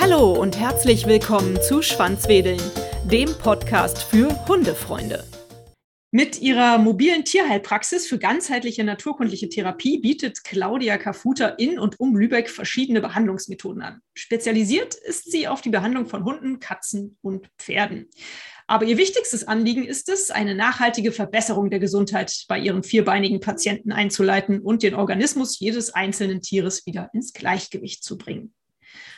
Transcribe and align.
Hallo 0.00 0.32
und 0.32 0.58
herzlich 0.58 1.06
willkommen 1.06 1.60
zu 1.62 1.82
Schwanzwedeln, 1.82 2.60
dem 3.04 3.32
Podcast 3.34 4.02
für 4.02 4.46
Hundefreunde. 4.48 5.24
Mit 6.12 6.40
ihrer 6.40 6.78
mobilen 6.78 7.24
Tierheilpraxis 7.24 8.08
für 8.08 8.18
ganzheitliche 8.18 8.82
naturkundliche 8.82 9.48
Therapie 9.48 9.98
bietet 9.98 10.42
Claudia 10.42 10.98
Kafuta 10.98 11.46
in 11.50 11.78
und 11.78 12.00
um 12.00 12.16
Lübeck 12.16 12.50
verschiedene 12.50 13.00
Behandlungsmethoden 13.00 13.82
an. 13.82 14.00
Spezialisiert 14.14 14.96
ist 14.96 15.30
sie 15.30 15.46
auf 15.46 15.60
die 15.60 15.70
Behandlung 15.70 16.06
von 16.06 16.24
Hunden, 16.24 16.58
Katzen 16.58 17.16
und 17.22 17.48
Pferden. 17.58 18.08
Aber 18.70 18.84
ihr 18.84 18.98
wichtigstes 18.98 19.48
Anliegen 19.48 19.84
ist 19.84 20.08
es, 20.08 20.30
eine 20.30 20.54
nachhaltige 20.54 21.10
Verbesserung 21.10 21.70
der 21.70 21.80
Gesundheit 21.80 22.44
bei 22.46 22.56
ihren 22.56 22.84
vierbeinigen 22.84 23.40
Patienten 23.40 23.90
einzuleiten 23.90 24.60
und 24.60 24.84
den 24.84 24.94
Organismus 24.94 25.58
jedes 25.58 25.92
einzelnen 25.92 26.40
Tieres 26.40 26.86
wieder 26.86 27.10
ins 27.12 27.32
Gleichgewicht 27.32 28.04
zu 28.04 28.16
bringen. 28.16 28.54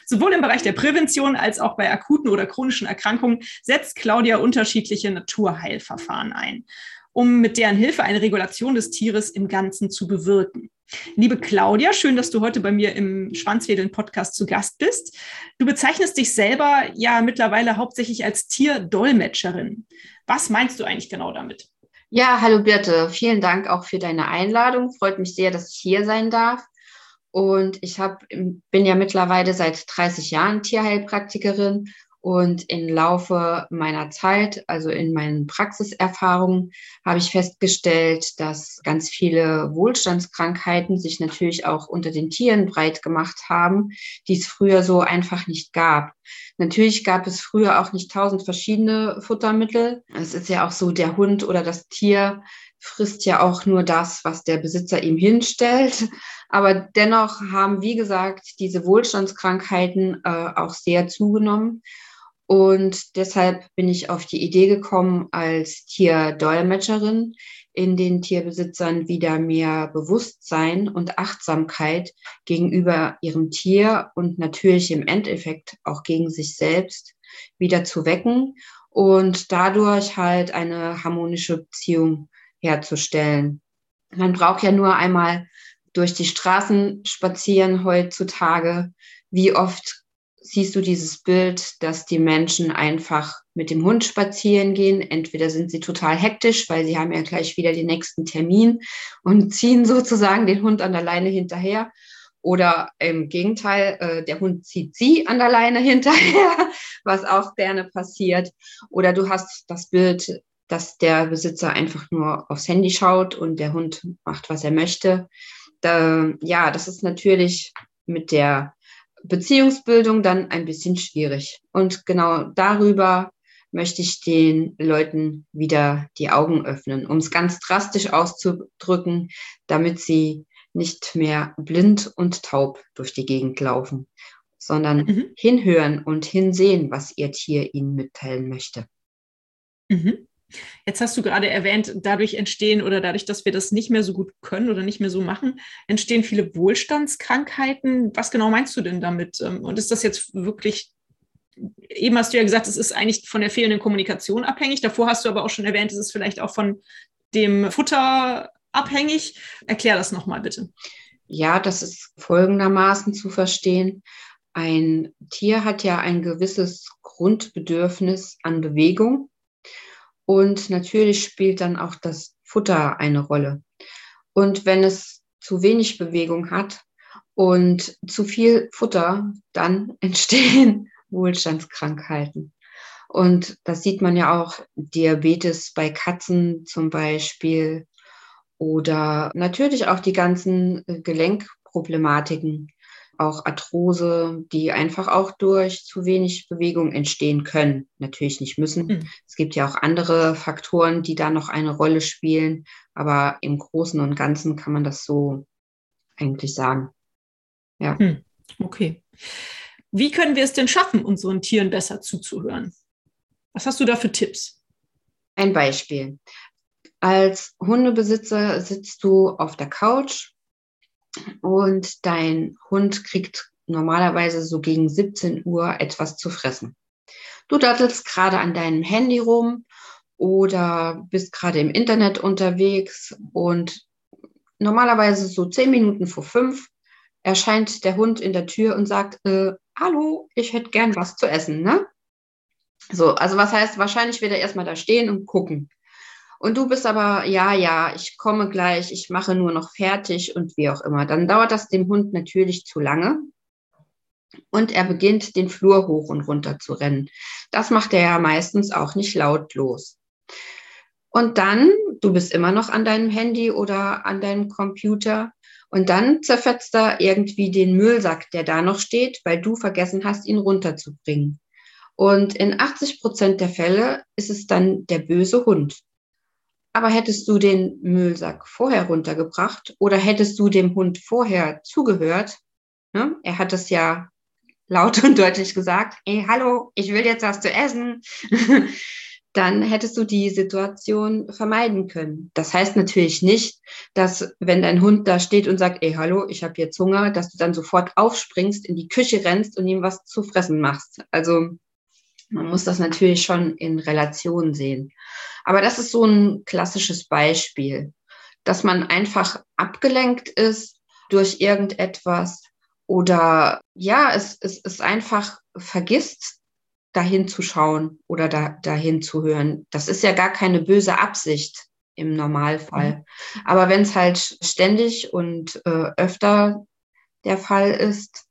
Sowohl 0.07 0.33
im 0.33 0.41
Bereich 0.41 0.63
der 0.63 0.73
Prävention 0.73 1.37
als 1.37 1.61
auch 1.61 1.77
bei 1.77 1.91
akuten 1.91 2.31
oder 2.31 2.47
chronischen 2.47 2.87
Erkrankungen 2.87 3.41
setzt 3.63 3.97
Claudia 3.97 4.39
unterschiedliche 4.39 5.11
Naturheilverfahren 5.11 6.33
ein, 6.33 6.65
um 7.13 7.43
mit 7.43 7.59
deren 7.59 7.77
Hilfe 7.77 8.05
eine 8.05 8.23
Regulation 8.23 8.75
des 8.75 8.89
Tieres 8.89 9.29
im 9.29 9.49
Ganzen 9.49 9.91
zu 9.91 10.07
bewirken. 10.07 10.71
Liebe 11.17 11.39
Claudia, 11.39 11.93
schön, 11.93 12.17
dass 12.17 12.31
du 12.31 12.41
heute 12.41 12.61
bei 12.61 12.73
mir 12.73 12.95
im 12.95 13.35
Schwanzwedeln-Podcast 13.35 14.35
zu 14.35 14.47
Gast 14.47 14.79
bist. 14.79 15.17
Du 15.59 15.67
bezeichnest 15.67 16.17
dich 16.17 16.35
selber 16.35 16.91
ja 16.95 17.23
mittlerweile 17.23 17.77
hauptsächlich 17.77 18.25
als 18.25 18.47
Tierdolmetscherin. 18.47 19.87
Was 20.27 20.51
meinst 20.51 20.79
du 20.81 20.85
eigentlich 20.85 21.11
genau 21.11 21.33
damit? 21.33 21.69
Ja, 22.11 22.41
hallo 22.43 22.63
Birte, 22.63 23.09
vielen 23.09 23.41
Dank 23.41 23.67
auch 23.69 23.85
für 23.85 23.99
deine 23.99 24.29
Einladung. 24.29 24.93
Freut 24.93 25.19
mich 25.19 25.35
sehr, 25.35 25.51
dass 25.51 25.73
ich 25.73 25.81
hier 25.81 26.05
sein 26.05 26.31
darf. 26.31 26.63
Und 27.31 27.79
ich 27.81 27.99
hab, 27.99 28.23
bin 28.29 28.85
ja 28.85 28.95
mittlerweile 28.95 29.55
seit 29.55 29.85
30 29.89 30.31
Jahren 30.31 30.63
Tierheilpraktikerin 30.63 31.87
und 32.23 32.71
im 32.71 32.89
Laufe 32.89 33.67
meiner 33.71 34.11
Zeit, 34.11 34.65
also 34.69 34.91
in 34.91 35.13
meinen 35.13 35.49
Praxiserfahrungen, 35.49 36.71
habe 37.05 37.19
ich 37.19 37.31
festgestellt, 37.31 38.39
dass 38.39 38.81
ganz 38.85 39.11
viele 39.11 39.75
Wohlstandskrankheiten 39.75 40.99
sich 40.99 41.19
natürlich 41.19 41.67
auch 41.67 41.89
unter 41.89 42.13
den 42.13 42.31
Tieren 42.31 42.67
breit 42.67 43.03
gemacht 43.03 43.49
haben, 43.49 43.91
die 44.29 44.39
es 44.39 44.47
früher 44.47 44.85
so 44.85 45.01
einfach 45.01 45.49
nicht 45.49 45.73
gab. 45.73 46.13
Natürlich 46.59 47.03
gab 47.03 47.27
es 47.27 47.41
früher 47.41 47.81
auch 47.81 47.93
nicht 47.93 48.13
tausend 48.13 48.45
verschiedene 48.45 49.21
Futtermittel. 49.21 50.05
Es 50.15 50.33
ist 50.33 50.49
ja 50.49 50.65
auch 50.65 50.71
so, 50.71 50.93
der 50.93 51.17
Hund 51.17 51.43
oder 51.43 51.65
das 51.65 51.89
Tier 51.89 52.43
frisst 52.79 53.25
ja 53.27 53.41
auch 53.41 53.67
nur 53.67 53.83
das, 53.83 54.25
was 54.25 54.45
der 54.45 54.59
Besitzer 54.59 55.03
ihm 55.03 55.17
hinstellt. 55.17 56.09
Aber 56.49 56.75
dennoch 56.75 57.41
haben, 57.51 57.83
wie 57.83 57.97
gesagt, 57.97 58.61
diese 58.61 58.85
Wohlstandskrankheiten 58.85 60.21
äh, 60.25 60.51
auch 60.55 60.75
sehr 60.75 61.09
zugenommen. 61.09 61.83
Und 62.53 63.17
deshalb 63.17 63.65
bin 63.77 63.89
ich 63.89 64.11
auf 64.11 64.27
die 64.27 64.43
Idee 64.43 64.67
gekommen, 64.67 65.29
als 65.31 65.87
Tierdolmetscherin 65.87 67.33
in 67.73 67.97
den 67.97 68.21
Tierbesitzern 68.21 69.09
wieder 69.09 69.39
mehr 69.39 69.89
Bewusstsein 69.89 70.91
und 70.91 71.17
Achtsamkeit 71.19 72.13
gegenüber 72.45 73.17
ihrem 73.23 73.51
Tier 73.51 74.11
und 74.17 74.39
natürlich 74.39 74.91
im 74.91 75.07
Endeffekt 75.07 75.79
auch 75.83 76.03
gegen 76.03 76.29
sich 76.29 76.59
selbst 76.59 77.15
wieder 77.57 77.85
zu 77.85 78.05
wecken 78.05 78.57
und 78.91 79.51
dadurch 79.51 80.19
halt 80.19 80.53
eine 80.53 81.03
harmonische 81.05 81.57
Beziehung 81.57 82.29
herzustellen. 82.61 83.63
Man 84.15 84.35
braucht 84.35 84.63
ja 84.63 84.73
nur 84.73 84.95
einmal 84.95 85.49
durch 85.95 86.13
die 86.13 86.27
Straßen 86.27 87.03
spazieren 87.07 87.83
heutzutage. 87.83 88.93
Wie 89.31 89.55
oft 89.55 90.02
siehst 90.43 90.75
du 90.75 90.81
dieses 90.81 91.23
Bild, 91.23 91.83
dass 91.83 92.07
die 92.07 92.19
Menschen 92.19 92.71
einfach 92.71 93.41
mit 93.55 93.71
dem 93.71 93.85
Hund 93.85 94.05
spazieren 94.05 94.75
gehen? 94.75 95.01
Entweder 95.01 95.51
sind 95.51 95.71
sie 95.71 95.81
total 95.81 96.17
hektisch, 96.17 96.69
weil 96.69 96.85
sie 96.85 96.99
haben 96.99 97.13
ja 97.13 97.23
gleich 97.23 97.57
wieder 97.57 97.73
den 97.73 97.87
nächsten 97.87 98.25
Termin 98.25 98.81
und 99.23 99.51
ziehen 99.55 99.85
sozusagen 99.85 100.47
den 100.47 100.63
Hund 100.63 100.83
an 100.83 100.93
der 100.93 101.03
Leine 101.03 101.29
hinterher. 101.29 101.91
Oder 102.45 102.91
im 102.99 103.29
Gegenteil, 103.29 103.99
äh, 104.01 104.25
der 104.25 104.41
Hund 104.41 104.67
zieht 104.67 104.97
sie 104.97 105.27
an 105.27 105.39
der 105.39 105.49
Leine 105.49 105.79
hinterher, 105.81 106.71
was 107.05 107.25
auch 107.25 107.55
gerne 107.55 107.85
passiert. 107.85 108.51
Oder 108.91 109.13
du 109.13 109.29
hast 109.29 109.65
das 109.69 109.89
Bild, 109.89 110.43
dass 110.69 110.97
der 110.99 111.27
Besitzer 111.27 111.71
einfach 111.71 112.11
nur 112.11 112.51
aufs 112.51 112.67
Handy 112.67 112.91
schaut 112.91 113.35
und 113.35 113.61
der 113.61 113.73
Hund 113.73 114.03
macht, 114.25 114.51
was 114.51 114.65
er 114.65 114.73
möchte 114.73 115.29
da, 115.83 116.33
ja, 116.41 116.71
das 116.71 116.89
ist 116.89 117.03
natürlich 117.03 117.75
mit 118.07 118.33
der 118.33 118.75
Beziehungsbildung 119.25 120.23
dann 120.23 120.51
ein 120.51 120.65
bisschen 120.65 120.97
schwierig. 120.97 121.61
Und 121.73 122.07
genau 122.07 122.45
darüber 122.55 123.33
möchte 123.71 124.03
ich 124.03 124.21
den 124.21 124.75
Leuten 124.79 125.47
wieder 125.53 126.09
die 126.19 126.31
Augen 126.31 126.67
öffnen, 126.67 127.07
um 127.07 127.17
es 127.19 127.31
ganz 127.31 127.59
drastisch 127.59 128.13
auszudrücken, 128.13 129.31
damit 129.67 129.99
sie 130.01 130.45
nicht 130.75 131.15
mehr 131.15 131.55
blind 131.57 132.13
und 132.17 132.43
taub 132.43 132.83
durch 132.95 133.13
die 133.13 133.27
Gegend 133.27 133.61
laufen, 133.61 134.07
sondern 134.59 135.05
mhm. 135.05 135.33
hinhören 135.37 136.03
und 136.03 136.25
hinsehen, 136.25 136.91
was 136.91 137.17
ihr 137.17 137.33
Tier 137.33 137.75
ihnen 137.75 137.95
mitteilen 137.95 138.49
möchte. 138.49 138.87
Mhm. 139.89 140.27
Jetzt 140.87 141.01
hast 141.01 141.17
du 141.17 141.23
gerade 141.23 141.49
erwähnt, 141.49 141.93
dadurch 141.97 142.35
entstehen 142.35 142.83
oder 142.83 143.01
dadurch, 143.01 143.25
dass 143.25 143.45
wir 143.45 143.53
das 143.53 143.73
nicht 143.73 143.91
mehr 143.91 144.03
so 144.03 144.13
gut 144.13 144.33
können 144.41 144.71
oder 144.71 144.83
nicht 144.83 145.01
mehr 145.01 145.11
so 145.11 145.21
machen, 145.21 145.61
entstehen 145.87 146.25
viele 146.25 146.55
Wohlstandskrankheiten. 146.55 148.13
Was 148.15 148.31
genau 148.31 148.51
meinst 148.51 148.77
du 148.77 148.81
denn 148.81 149.01
damit? 149.01 149.41
Ähm, 149.41 149.65
und 149.65 149.79
ist 149.79 149.91
das 149.91 150.03
jetzt 150.03 150.35
wirklich, 150.35 150.91
eben 151.89 152.19
hast 152.19 152.33
du 152.33 152.37
ja 152.37 152.43
gesagt, 152.43 152.67
es 152.67 152.77
ist 152.77 152.93
eigentlich 152.93 153.29
von 153.29 153.41
der 153.41 153.51
fehlenden 153.51 153.81
Kommunikation 153.81 154.45
abhängig. 154.45 154.81
Davor 154.81 155.09
hast 155.09 155.25
du 155.25 155.29
aber 155.29 155.45
auch 155.45 155.51
schon 155.51 155.65
erwähnt, 155.65 155.93
es 155.93 155.99
ist 155.99 156.13
vielleicht 156.13 156.41
auch 156.41 156.55
von 156.55 156.83
dem 157.35 157.71
Futter 157.71 158.51
abhängig. 158.73 159.41
Erklär 159.67 159.97
das 159.97 160.13
nochmal 160.13 160.41
bitte. 160.41 160.71
Ja, 161.27 161.61
das 161.61 161.83
ist 161.83 162.13
folgendermaßen 162.19 163.15
zu 163.15 163.31
verstehen. 163.31 164.03
Ein 164.53 165.15
Tier 165.31 165.65
hat 165.65 165.83
ja 165.83 165.99
ein 165.99 166.21
gewisses 166.21 166.91
Grundbedürfnis 167.03 168.37
an 168.43 168.61
Bewegung 168.61 169.31
und 170.25 170.71
natürlich 170.71 171.25
spielt 171.25 171.61
dann 171.61 171.77
auch 171.77 171.95
das 171.97 172.37
Futter 172.45 173.01
eine 173.01 173.21
Rolle. 173.21 173.63
Und 174.33 174.65
wenn 174.65 174.85
es 174.85 175.23
zu 175.41 175.63
wenig 175.63 175.99
Bewegung 175.99 176.51
hat 176.51 176.81
und 177.35 177.97
zu 178.09 178.25
viel 178.25 178.69
Futter, 178.73 179.33
dann 179.53 179.97
entstehen 180.01 180.91
Wohlstandskrankheiten. 181.11 182.53
Und 183.09 183.59
das 183.65 183.83
sieht 183.83 184.01
man 184.01 184.17
ja 184.17 184.41
auch 184.41 184.59
Diabetes 184.75 185.73
bei 185.75 185.91
Katzen 185.91 186.65
zum 186.65 186.89
Beispiel 186.89 187.87
oder 188.57 189.31
natürlich 189.35 189.87
auch 189.87 190.01
die 190.01 190.15
ganzen 190.15 190.83
Gelenkproblematiken 190.87 192.69
auch 193.19 193.45
Arthrose, 193.45 194.45
die 194.53 194.73
einfach 194.73 195.09
auch 195.09 195.33
durch 195.33 195.85
zu 195.85 196.05
wenig 196.05 196.49
Bewegung 196.49 196.93
entstehen 196.93 197.45
können. 197.45 197.89
Natürlich 197.99 198.41
nicht 198.41 198.59
müssen. 198.59 198.87
Mhm. 198.87 199.09
Es 199.27 199.37
gibt 199.37 199.55
ja 199.55 199.69
auch 199.69 199.77
andere 199.77 200.35
Faktoren, 200.35 201.03
die 201.03 201.15
da 201.15 201.31
noch 201.31 201.49
eine 201.49 201.77
Rolle 201.77 202.01
spielen, 202.01 202.65
aber 202.95 203.39
im 203.41 203.59
Großen 203.59 204.01
und 204.01 204.17
Ganzen 204.17 204.57
kann 204.57 204.73
man 204.73 204.85
das 204.85 205.05
so 205.05 205.47
eigentlich 206.17 206.55
sagen. 206.55 206.89
Ja. 207.79 207.97
Mhm. 207.99 208.25
Okay. 208.59 209.03
Wie 209.91 210.11
können 210.11 210.37
wir 210.37 210.45
es 210.45 210.53
denn 210.53 210.69
schaffen, 210.69 211.05
unseren 211.05 211.43
Tieren 211.43 211.71
besser 211.71 212.01
zuzuhören? 212.01 212.73
Was 213.53 213.67
hast 213.67 213.81
du 213.81 213.85
da 213.85 213.97
für 213.97 214.11
Tipps? 214.11 214.63
Ein 215.35 215.53
Beispiel. 215.53 216.19
Als 217.01 217.55
Hundebesitzer 217.61 218.61
sitzt 218.61 219.03
du 219.05 219.31
auf 219.31 219.57
der 219.57 219.69
Couch 219.69 220.32
und 221.41 222.05
dein 222.07 222.57
Hund 222.71 223.05
kriegt 223.05 223.51
normalerweise 223.67 224.43
so 224.43 224.61
gegen 224.61 224.89
17 224.89 225.43
Uhr 225.45 225.81
etwas 225.81 226.17
zu 226.17 226.31
fressen. 226.31 226.77
Du 227.49 227.59
dattelst 227.59 228.07
gerade 228.07 228.39
an 228.39 228.55
deinem 228.55 228.83
Handy 228.83 229.19
rum 229.19 229.65
oder 230.17 231.07
bist 231.11 231.33
gerade 231.33 231.61
im 231.61 231.71
Internet 231.71 232.19
unterwegs 232.19 233.17
und 233.33 233.87
normalerweise 234.59 235.27
so 235.27 235.47
zehn 235.47 235.71
Minuten 235.71 236.07
vor 236.07 236.23
fünf 236.23 236.69
erscheint 237.23 237.85
der 237.85 237.97
Hund 237.97 238.21
in 238.21 238.33
der 238.33 238.47
Tür 238.47 238.77
und 238.77 238.87
sagt, 238.87 239.19
äh, 239.25 239.53
hallo, 239.79 240.29
ich 240.35 240.53
hätte 240.53 240.71
gern 240.71 240.97
was 240.97 241.17
zu 241.17 241.27
essen, 241.27 241.63
ne? 241.63 241.87
So, 242.91 243.15
also 243.15 243.37
was 243.37 243.53
heißt, 243.53 243.79
wahrscheinlich 243.79 244.21
wird 244.21 244.33
er 244.33 244.41
erstmal 244.41 244.65
da 244.65 244.75
stehen 244.75 245.09
und 245.09 245.27
gucken. 245.27 245.71
Und 246.43 246.57
du 246.57 246.67
bist 246.67 246.87
aber, 246.87 247.25
ja, 247.25 247.55
ja, 247.55 247.95
ich 247.95 248.19
komme 248.19 248.49
gleich, 248.49 248.91
ich 248.91 249.11
mache 249.11 249.37
nur 249.37 249.53
noch 249.53 249.71
fertig 249.77 250.35
und 250.35 250.57
wie 250.57 250.71
auch 250.71 250.81
immer. 250.81 251.07
Dann 251.07 251.29
dauert 251.29 251.53
das 251.53 251.69
dem 251.69 251.87
Hund 251.87 252.13
natürlich 252.13 252.65
zu 252.65 252.81
lange. 252.81 253.21
Und 254.51 254.73
er 254.73 254.83
beginnt 254.83 255.37
den 255.37 255.49
Flur 255.49 255.87
hoch 255.87 256.09
und 256.09 256.23
runter 256.23 256.59
zu 256.59 256.73
rennen. 256.73 257.09
Das 257.53 257.71
macht 257.71 257.93
er 257.93 258.01
ja 258.01 258.19
meistens 258.19 258.73
auch 258.73 258.97
nicht 258.97 259.15
lautlos. 259.15 260.01
Und 261.11 261.39
dann, 261.39 261.71
du 262.01 262.13
bist 262.13 262.35
immer 262.35 262.51
noch 262.51 262.71
an 262.71 262.85
deinem 262.85 263.09
Handy 263.09 263.53
oder 263.53 264.05
an 264.05 264.21
deinem 264.21 264.49
Computer. 264.49 265.31
Und 265.71 265.91
dann 265.91 266.25
zerfetzt 266.25 266.75
er 266.75 267.01
irgendwie 267.01 267.53
den 267.53 267.77
Müllsack, 267.77 268.33
der 268.33 268.43
da 268.43 268.63
noch 268.63 268.81
steht, 268.81 269.21
weil 269.25 269.41
du 269.41 269.55
vergessen 269.55 270.05
hast, 270.05 270.27
ihn 270.27 270.39
runterzubringen. 270.39 271.39
Und 271.95 272.35
in 272.35 272.59
80 272.59 273.01
Prozent 273.01 273.41
der 273.41 273.49
Fälle 273.49 274.03
ist 274.17 274.29
es 274.29 274.49
dann 274.49 274.87
der 274.87 274.99
böse 274.99 275.47
Hund. 275.47 275.85
Aber 276.73 276.89
hättest 276.89 277.29
du 277.29 277.39
den 277.39 277.79
Müllsack 277.83 278.49
vorher 278.49 278.85
runtergebracht 278.85 279.75
oder 279.79 279.97
hättest 279.97 280.39
du 280.39 280.49
dem 280.49 280.75
Hund 280.75 280.99
vorher 280.99 281.63
zugehört, 281.65 282.39
ne? 282.93 283.17
er 283.23 283.39
hat 283.39 283.53
es 283.53 283.69
ja 283.69 284.09
laut 284.69 285.03
und 285.05 285.19
deutlich 285.19 285.55
gesagt, 285.55 285.99
ey, 286.07 286.25
hallo, 286.27 286.73
ich 286.75 286.93
will 286.93 287.05
jetzt 287.05 287.23
was 287.23 287.41
zu 287.41 287.53
essen, 287.53 288.01
dann 289.35 289.63
hättest 289.63 289.97
du 289.97 290.05
die 290.05 290.29
Situation 290.31 291.33
vermeiden 291.33 291.89
können. 291.89 292.31
Das 292.35 292.53
heißt 292.53 292.77
natürlich 292.77 293.23
nicht, 293.23 293.61
dass 293.95 294.35
wenn 294.41 294.61
dein 294.61 294.83
Hund 294.83 295.09
da 295.09 295.19
steht 295.19 295.49
und 295.49 295.59
sagt, 295.59 295.83
ey, 295.83 295.93
hallo, 295.93 296.27
ich 296.29 296.45
habe 296.45 296.55
jetzt 296.57 296.79
Hunger, 296.79 297.11
dass 297.11 297.31
du 297.31 297.39
dann 297.39 297.55
sofort 297.55 297.93
aufspringst, 297.97 298.67
in 298.67 298.77
die 298.77 298.89
Küche 298.89 299.25
rennst 299.25 299.59
und 299.59 299.67
ihm 299.67 299.83
was 299.83 300.05
zu 300.05 300.23
fressen 300.23 300.61
machst. 300.61 301.03
Also 301.11 301.51
man 302.33 302.47
muss 302.47 302.65
das 302.65 302.79
natürlich 302.79 303.23
schon 303.23 303.57
in 303.57 303.79
Relation 303.79 304.55
sehen. 304.55 304.93
Aber 305.45 305.61
das 305.61 305.79
ist 305.79 305.91
so 305.91 306.05
ein 306.05 306.45
klassisches 306.45 307.07
Beispiel, 307.07 307.93
dass 308.45 308.65
man 308.65 308.85
einfach 308.85 309.43
abgelenkt 309.57 310.29
ist 310.29 310.81
durch 311.11 311.41
irgendetwas 311.41 312.43
oder 312.87 313.61
ja, 313.75 314.13
es, 314.15 314.37
es 314.41 314.59
ist 314.59 314.81
einfach 314.81 315.39
vergisst, 315.57 316.41
dahin 316.93 317.27
zu 317.29 317.43
schauen 317.43 318.01
oder 318.07 318.29
da, 318.29 318.51
dahin 318.63 319.03
zu 319.03 319.23
hören. 319.23 319.67
Das 319.71 319.89
ist 319.89 320.03
ja 320.03 320.13
gar 320.13 320.31
keine 320.31 320.61
böse 320.61 320.99
Absicht 320.99 321.69
im 321.95 322.17
Normalfall. 322.17 322.97
Mhm. 322.97 323.41
Aber 323.45 323.69
wenn 323.69 323.83
es 323.83 323.95
halt 323.95 324.19
ständig 324.43 325.13
und 325.13 325.61
äh, 325.65 325.91
öfter 325.97 326.67
der 327.25 327.39
Fall 327.39 327.71
ist, 327.71 328.27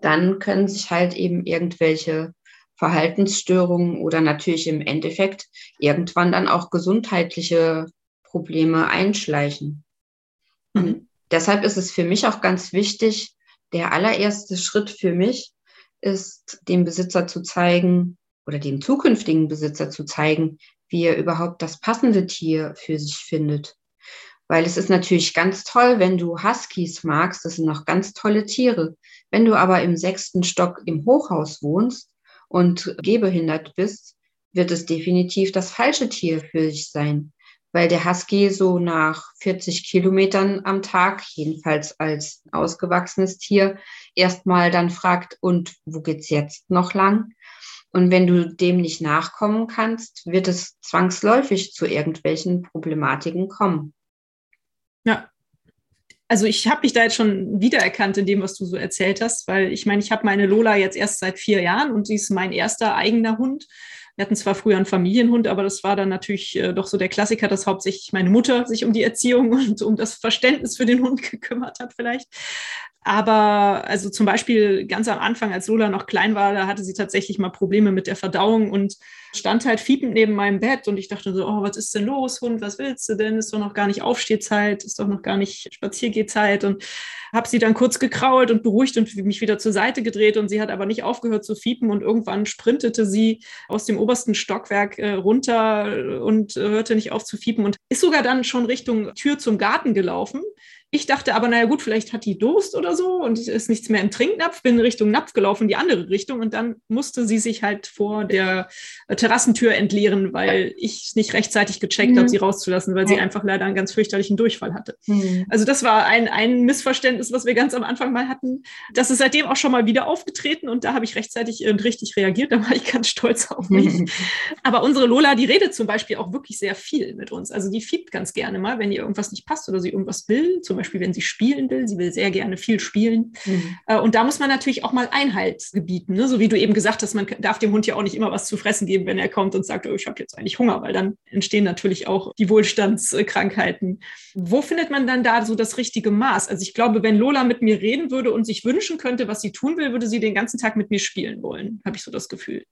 dann 0.00 0.38
können 0.38 0.68
sich 0.68 0.90
halt 0.90 1.14
eben 1.14 1.46
irgendwelche 1.46 2.34
Verhaltensstörungen 2.80 3.98
oder 3.98 4.22
natürlich 4.22 4.66
im 4.66 4.80
Endeffekt 4.80 5.48
irgendwann 5.78 6.32
dann 6.32 6.48
auch 6.48 6.70
gesundheitliche 6.70 7.84
Probleme 8.22 8.88
einschleichen. 8.88 9.84
Mhm. 10.72 11.06
Deshalb 11.30 11.62
ist 11.62 11.76
es 11.76 11.90
für 11.90 12.04
mich 12.04 12.26
auch 12.26 12.40
ganz 12.40 12.72
wichtig, 12.72 13.34
der 13.74 13.92
allererste 13.92 14.56
Schritt 14.56 14.88
für 14.88 15.12
mich 15.12 15.52
ist, 16.00 16.60
dem 16.68 16.84
Besitzer 16.84 17.26
zu 17.26 17.42
zeigen 17.42 18.16
oder 18.46 18.58
dem 18.58 18.80
zukünftigen 18.80 19.46
Besitzer 19.48 19.90
zu 19.90 20.06
zeigen, 20.06 20.56
wie 20.88 21.04
er 21.04 21.18
überhaupt 21.18 21.60
das 21.60 21.80
passende 21.80 22.26
Tier 22.26 22.74
für 22.76 22.98
sich 22.98 23.16
findet. 23.16 23.76
Weil 24.48 24.64
es 24.64 24.78
ist 24.78 24.88
natürlich 24.88 25.34
ganz 25.34 25.64
toll, 25.64 25.98
wenn 25.98 26.16
du 26.16 26.42
Huskies 26.42 27.04
magst, 27.04 27.44
das 27.44 27.56
sind 27.56 27.66
noch 27.66 27.84
ganz 27.84 28.14
tolle 28.14 28.46
Tiere. 28.46 28.96
Wenn 29.30 29.44
du 29.44 29.54
aber 29.54 29.82
im 29.82 29.98
sechsten 29.98 30.44
Stock 30.44 30.80
im 30.86 31.04
Hochhaus 31.04 31.62
wohnst, 31.62 32.10
und 32.50 32.96
gehbehindert 33.00 33.74
bist, 33.76 34.16
wird 34.52 34.70
es 34.72 34.84
definitiv 34.84 35.52
das 35.52 35.70
falsche 35.70 36.08
Tier 36.08 36.40
für 36.40 36.62
dich 36.62 36.90
sein, 36.90 37.32
weil 37.72 37.88
der 37.88 38.04
Husky 38.04 38.50
so 38.50 38.80
nach 38.80 39.32
40 39.38 39.88
Kilometern 39.88 40.62
am 40.64 40.82
Tag, 40.82 41.22
jedenfalls 41.34 41.98
als 42.00 42.42
ausgewachsenes 42.50 43.38
Tier, 43.38 43.78
erstmal 44.16 44.72
dann 44.72 44.90
fragt, 44.90 45.38
und 45.40 45.76
wo 45.84 46.00
geht's 46.00 46.28
jetzt 46.28 46.68
noch 46.68 46.92
lang? 46.92 47.32
Und 47.92 48.10
wenn 48.10 48.26
du 48.26 48.52
dem 48.52 48.80
nicht 48.80 49.00
nachkommen 49.00 49.68
kannst, 49.68 50.26
wird 50.26 50.48
es 50.48 50.78
zwangsläufig 50.80 51.72
zu 51.72 51.86
irgendwelchen 51.86 52.62
Problematiken 52.62 53.48
kommen. 53.48 53.94
Ja, 55.04 55.30
also 56.30 56.46
ich 56.46 56.68
habe 56.68 56.82
mich 56.84 56.92
da 56.92 57.02
jetzt 57.02 57.16
schon 57.16 57.60
wiedererkannt 57.60 58.16
in 58.16 58.24
dem, 58.24 58.40
was 58.40 58.54
du 58.54 58.64
so 58.64 58.76
erzählt 58.76 59.20
hast, 59.20 59.48
weil 59.48 59.72
ich 59.72 59.84
meine, 59.84 60.00
ich 60.00 60.12
habe 60.12 60.24
meine 60.24 60.46
Lola 60.46 60.76
jetzt 60.76 60.96
erst 60.96 61.18
seit 61.18 61.40
vier 61.40 61.60
Jahren 61.60 61.90
und 61.90 62.06
sie 62.06 62.14
ist 62.14 62.30
mein 62.30 62.52
erster 62.52 62.94
eigener 62.94 63.36
Hund. 63.36 63.66
Wir 64.14 64.26
hatten 64.26 64.36
zwar 64.36 64.54
früher 64.54 64.76
einen 64.76 64.86
Familienhund, 64.86 65.48
aber 65.48 65.64
das 65.64 65.82
war 65.82 65.96
dann 65.96 66.08
natürlich 66.08 66.56
äh, 66.56 66.72
doch 66.72 66.86
so 66.86 66.98
der 66.98 67.08
Klassiker, 67.08 67.48
dass 67.48 67.66
hauptsächlich 67.66 68.12
meine 68.12 68.30
Mutter 68.30 68.64
sich 68.68 68.84
um 68.84 68.92
die 68.92 69.02
Erziehung 69.02 69.50
und 69.54 69.82
um 69.82 69.96
das 69.96 70.14
Verständnis 70.14 70.76
für 70.76 70.86
den 70.86 71.02
Hund 71.02 71.20
gekümmert 71.20 71.80
hat 71.80 71.94
vielleicht. 71.96 72.28
Aber 73.02 73.88
also 73.88 74.08
zum 74.08 74.24
Beispiel 74.24 74.86
ganz 74.86 75.08
am 75.08 75.18
Anfang, 75.18 75.52
als 75.52 75.66
Lola 75.66 75.88
noch 75.88 76.06
klein 76.06 76.36
war, 76.36 76.52
da 76.52 76.68
hatte 76.68 76.84
sie 76.84 76.94
tatsächlich 76.94 77.40
mal 77.40 77.48
Probleme 77.48 77.90
mit 77.90 78.06
der 78.06 78.14
Verdauung 78.14 78.70
und 78.70 78.94
stand 79.34 79.64
halt 79.64 79.80
fiepend 79.80 80.14
neben 80.14 80.32
meinem 80.32 80.60
Bett 80.60 80.88
und 80.88 80.96
ich 80.96 81.08
dachte 81.08 81.32
so, 81.32 81.46
oh, 81.46 81.62
was 81.62 81.76
ist 81.76 81.94
denn 81.94 82.04
los, 82.04 82.40
Hund, 82.40 82.60
was 82.60 82.78
willst 82.78 83.08
du 83.08 83.14
denn? 83.14 83.38
Ist 83.38 83.52
doch 83.52 83.58
noch 83.58 83.74
gar 83.74 83.86
nicht 83.86 84.02
Aufstehzeit, 84.02 84.84
ist 84.84 84.98
doch 84.98 85.06
noch 85.06 85.22
gar 85.22 85.36
nicht 85.36 85.72
Spaziergehzeit 85.72 86.64
und 86.64 86.84
habe 87.32 87.48
sie 87.48 87.58
dann 87.58 87.74
kurz 87.74 87.98
gekrault 87.98 88.50
und 88.50 88.62
beruhigt 88.62 88.96
und 88.96 89.14
mich 89.16 89.40
wieder 89.40 89.58
zur 89.58 89.72
Seite 89.72 90.02
gedreht 90.02 90.36
und 90.36 90.48
sie 90.48 90.60
hat 90.60 90.70
aber 90.70 90.86
nicht 90.86 91.02
aufgehört 91.02 91.44
zu 91.44 91.54
fiepen 91.54 91.90
und 91.90 92.02
irgendwann 92.02 92.46
sprintete 92.46 93.06
sie 93.06 93.40
aus 93.68 93.84
dem 93.84 93.98
obersten 93.98 94.34
Stockwerk 94.34 94.98
äh, 94.98 95.12
runter 95.12 96.22
und 96.22 96.56
äh, 96.56 96.60
hörte 96.60 96.94
nicht 96.94 97.12
auf 97.12 97.24
zu 97.24 97.36
fiepen 97.36 97.64
und 97.64 97.76
ist 97.88 98.00
sogar 98.00 98.22
dann 98.22 98.44
schon 98.44 98.66
Richtung 98.66 99.14
Tür 99.14 99.38
zum 99.38 99.58
Garten 99.58 99.94
gelaufen 99.94 100.42
ich 100.92 101.06
dachte 101.06 101.36
aber, 101.36 101.46
naja 101.46 101.66
gut, 101.66 101.82
vielleicht 101.82 102.12
hat 102.12 102.24
die 102.24 102.36
Durst 102.36 102.74
oder 102.74 102.96
so 102.96 103.22
und 103.22 103.38
ist 103.38 103.68
nichts 103.68 103.88
mehr 103.88 104.00
im 104.00 104.10
Trinknapf, 104.10 104.62
bin 104.62 104.80
Richtung 104.80 105.12
Napf 105.12 105.34
gelaufen, 105.34 105.68
die 105.68 105.76
andere 105.76 106.08
Richtung 106.08 106.40
und 106.40 106.52
dann 106.52 106.76
musste 106.88 107.28
sie 107.28 107.38
sich 107.38 107.62
halt 107.62 107.86
vor 107.86 108.24
der 108.24 108.68
äh, 109.06 109.14
Terrassentür 109.14 109.74
entleeren, 109.74 110.32
weil 110.32 110.74
ich 110.76 111.12
nicht 111.14 111.32
rechtzeitig 111.32 111.78
gecheckt 111.78 112.14
mhm. 112.14 112.18
habe, 112.18 112.28
sie 112.28 112.38
rauszulassen, 112.38 112.96
weil 112.96 113.06
sie 113.06 113.18
einfach 113.18 113.44
leider 113.44 113.66
einen 113.66 113.76
ganz 113.76 113.92
fürchterlichen 113.92 114.36
Durchfall 114.36 114.74
hatte. 114.74 114.96
Mhm. 115.06 115.46
Also 115.48 115.64
das 115.64 115.84
war 115.84 116.06
ein, 116.06 116.26
ein 116.26 116.62
Missverständnis, 116.62 117.30
was 117.30 117.44
wir 117.44 117.54
ganz 117.54 117.72
am 117.74 117.84
Anfang 117.84 118.12
mal 118.12 118.26
hatten. 118.26 118.64
Das 118.92 119.12
ist 119.12 119.18
seitdem 119.18 119.46
auch 119.46 119.56
schon 119.56 119.70
mal 119.70 119.86
wieder 119.86 120.08
aufgetreten 120.08 120.68
und 120.68 120.82
da 120.82 120.92
habe 120.92 121.04
ich 121.04 121.14
rechtzeitig 121.14 121.64
und 121.68 121.84
richtig 121.84 122.16
reagiert, 122.16 122.50
da 122.50 122.64
war 122.64 122.74
ich 122.74 122.84
ganz 122.84 123.06
stolz 123.06 123.52
auf 123.52 123.70
mich. 123.70 123.92
Mhm. 123.92 124.08
Aber 124.64 124.82
unsere 124.82 125.06
Lola, 125.06 125.36
die 125.36 125.44
redet 125.44 125.72
zum 125.72 125.86
Beispiel 125.86 126.16
auch 126.16 126.32
wirklich 126.32 126.58
sehr 126.58 126.74
viel 126.74 127.14
mit 127.14 127.30
uns. 127.30 127.52
Also 127.52 127.70
die 127.70 127.80
fiebt 127.80 128.10
ganz 128.10 128.32
gerne 128.32 128.58
mal, 128.58 128.80
wenn 128.80 128.90
ihr 128.90 129.02
irgendwas 129.02 129.30
nicht 129.30 129.46
passt 129.46 129.68
oder 129.68 129.78
sie 129.78 129.90
irgendwas 129.90 130.28
will, 130.28 130.60
zum 130.62 130.79
Beispiel, 130.80 131.00
wenn 131.00 131.12
sie 131.12 131.20
spielen 131.20 131.70
will. 131.70 131.86
Sie 131.86 131.98
will 131.98 132.12
sehr 132.12 132.30
gerne 132.30 132.56
viel 132.56 132.80
spielen. 132.80 133.32
Mhm. 133.44 133.76
Äh, 133.86 133.98
und 133.98 134.14
da 134.14 134.24
muss 134.24 134.38
man 134.38 134.48
natürlich 134.48 134.84
auch 134.84 134.92
mal 134.92 135.08
Einhalt 135.10 135.62
gebieten. 135.72 136.14
Ne? 136.14 136.28
So 136.28 136.40
wie 136.40 136.48
du 136.48 136.58
eben 136.58 136.74
gesagt 136.74 137.02
hast, 137.02 137.14
man 137.14 137.26
darf 137.38 137.58
dem 137.58 137.72
Hund 137.72 137.86
ja 137.86 137.94
auch 137.94 138.02
nicht 138.02 138.14
immer 138.14 138.30
was 138.30 138.46
zu 138.46 138.56
fressen 138.56 138.86
geben, 138.86 139.06
wenn 139.06 139.18
er 139.18 139.28
kommt 139.28 139.54
und 139.54 139.64
sagt, 139.64 139.86
oh, 139.86 139.94
ich 139.94 140.06
habe 140.06 140.20
jetzt 140.20 140.36
eigentlich 140.36 140.58
Hunger, 140.58 140.82
weil 140.82 140.92
dann 140.92 141.16
entstehen 141.26 141.64
natürlich 141.64 142.06
auch 142.06 142.34
die 142.38 142.48
Wohlstandskrankheiten. 142.48 144.00
Wo 144.34 144.62
findet 144.62 144.90
man 144.90 145.06
dann 145.06 145.22
da 145.22 145.44
so 145.44 145.54
das 145.54 145.78
richtige 145.78 146.10
Maß? 146.10 146.48
Also 146.48 146.62
ich 146.62 146.74
glaube, 146.74 147.02
wenn 147.02 147.16
Lola 147.16 147.44
mit 147.44 147.62
mir 147.62 147.80
reden 147.80 148.10
würde 148.10 148.32
und 148.32 148.44
sich 148.44 148.64
wünschen 148.64 148.98
könnte, 148.98 149.28
was 149.28 149.40
sie 149.40 149.52
tun 149.52 149.76
will, 149.76 149.92
würde 149.92 150.06
sie 150.06 150.20
den 150.20 150.34
ganzen 150.34 150.58
Tag 150.58 150.76
mit 150.76 150.90
mir 150.90 150.98
spielen 150.98 151.42
wollen, 151.42 151.80
habe 151.84 151.96
ich 151.96 152.02
so 152.02 152.10
das 152.10 152.28
Gefühl. 152.28 152.64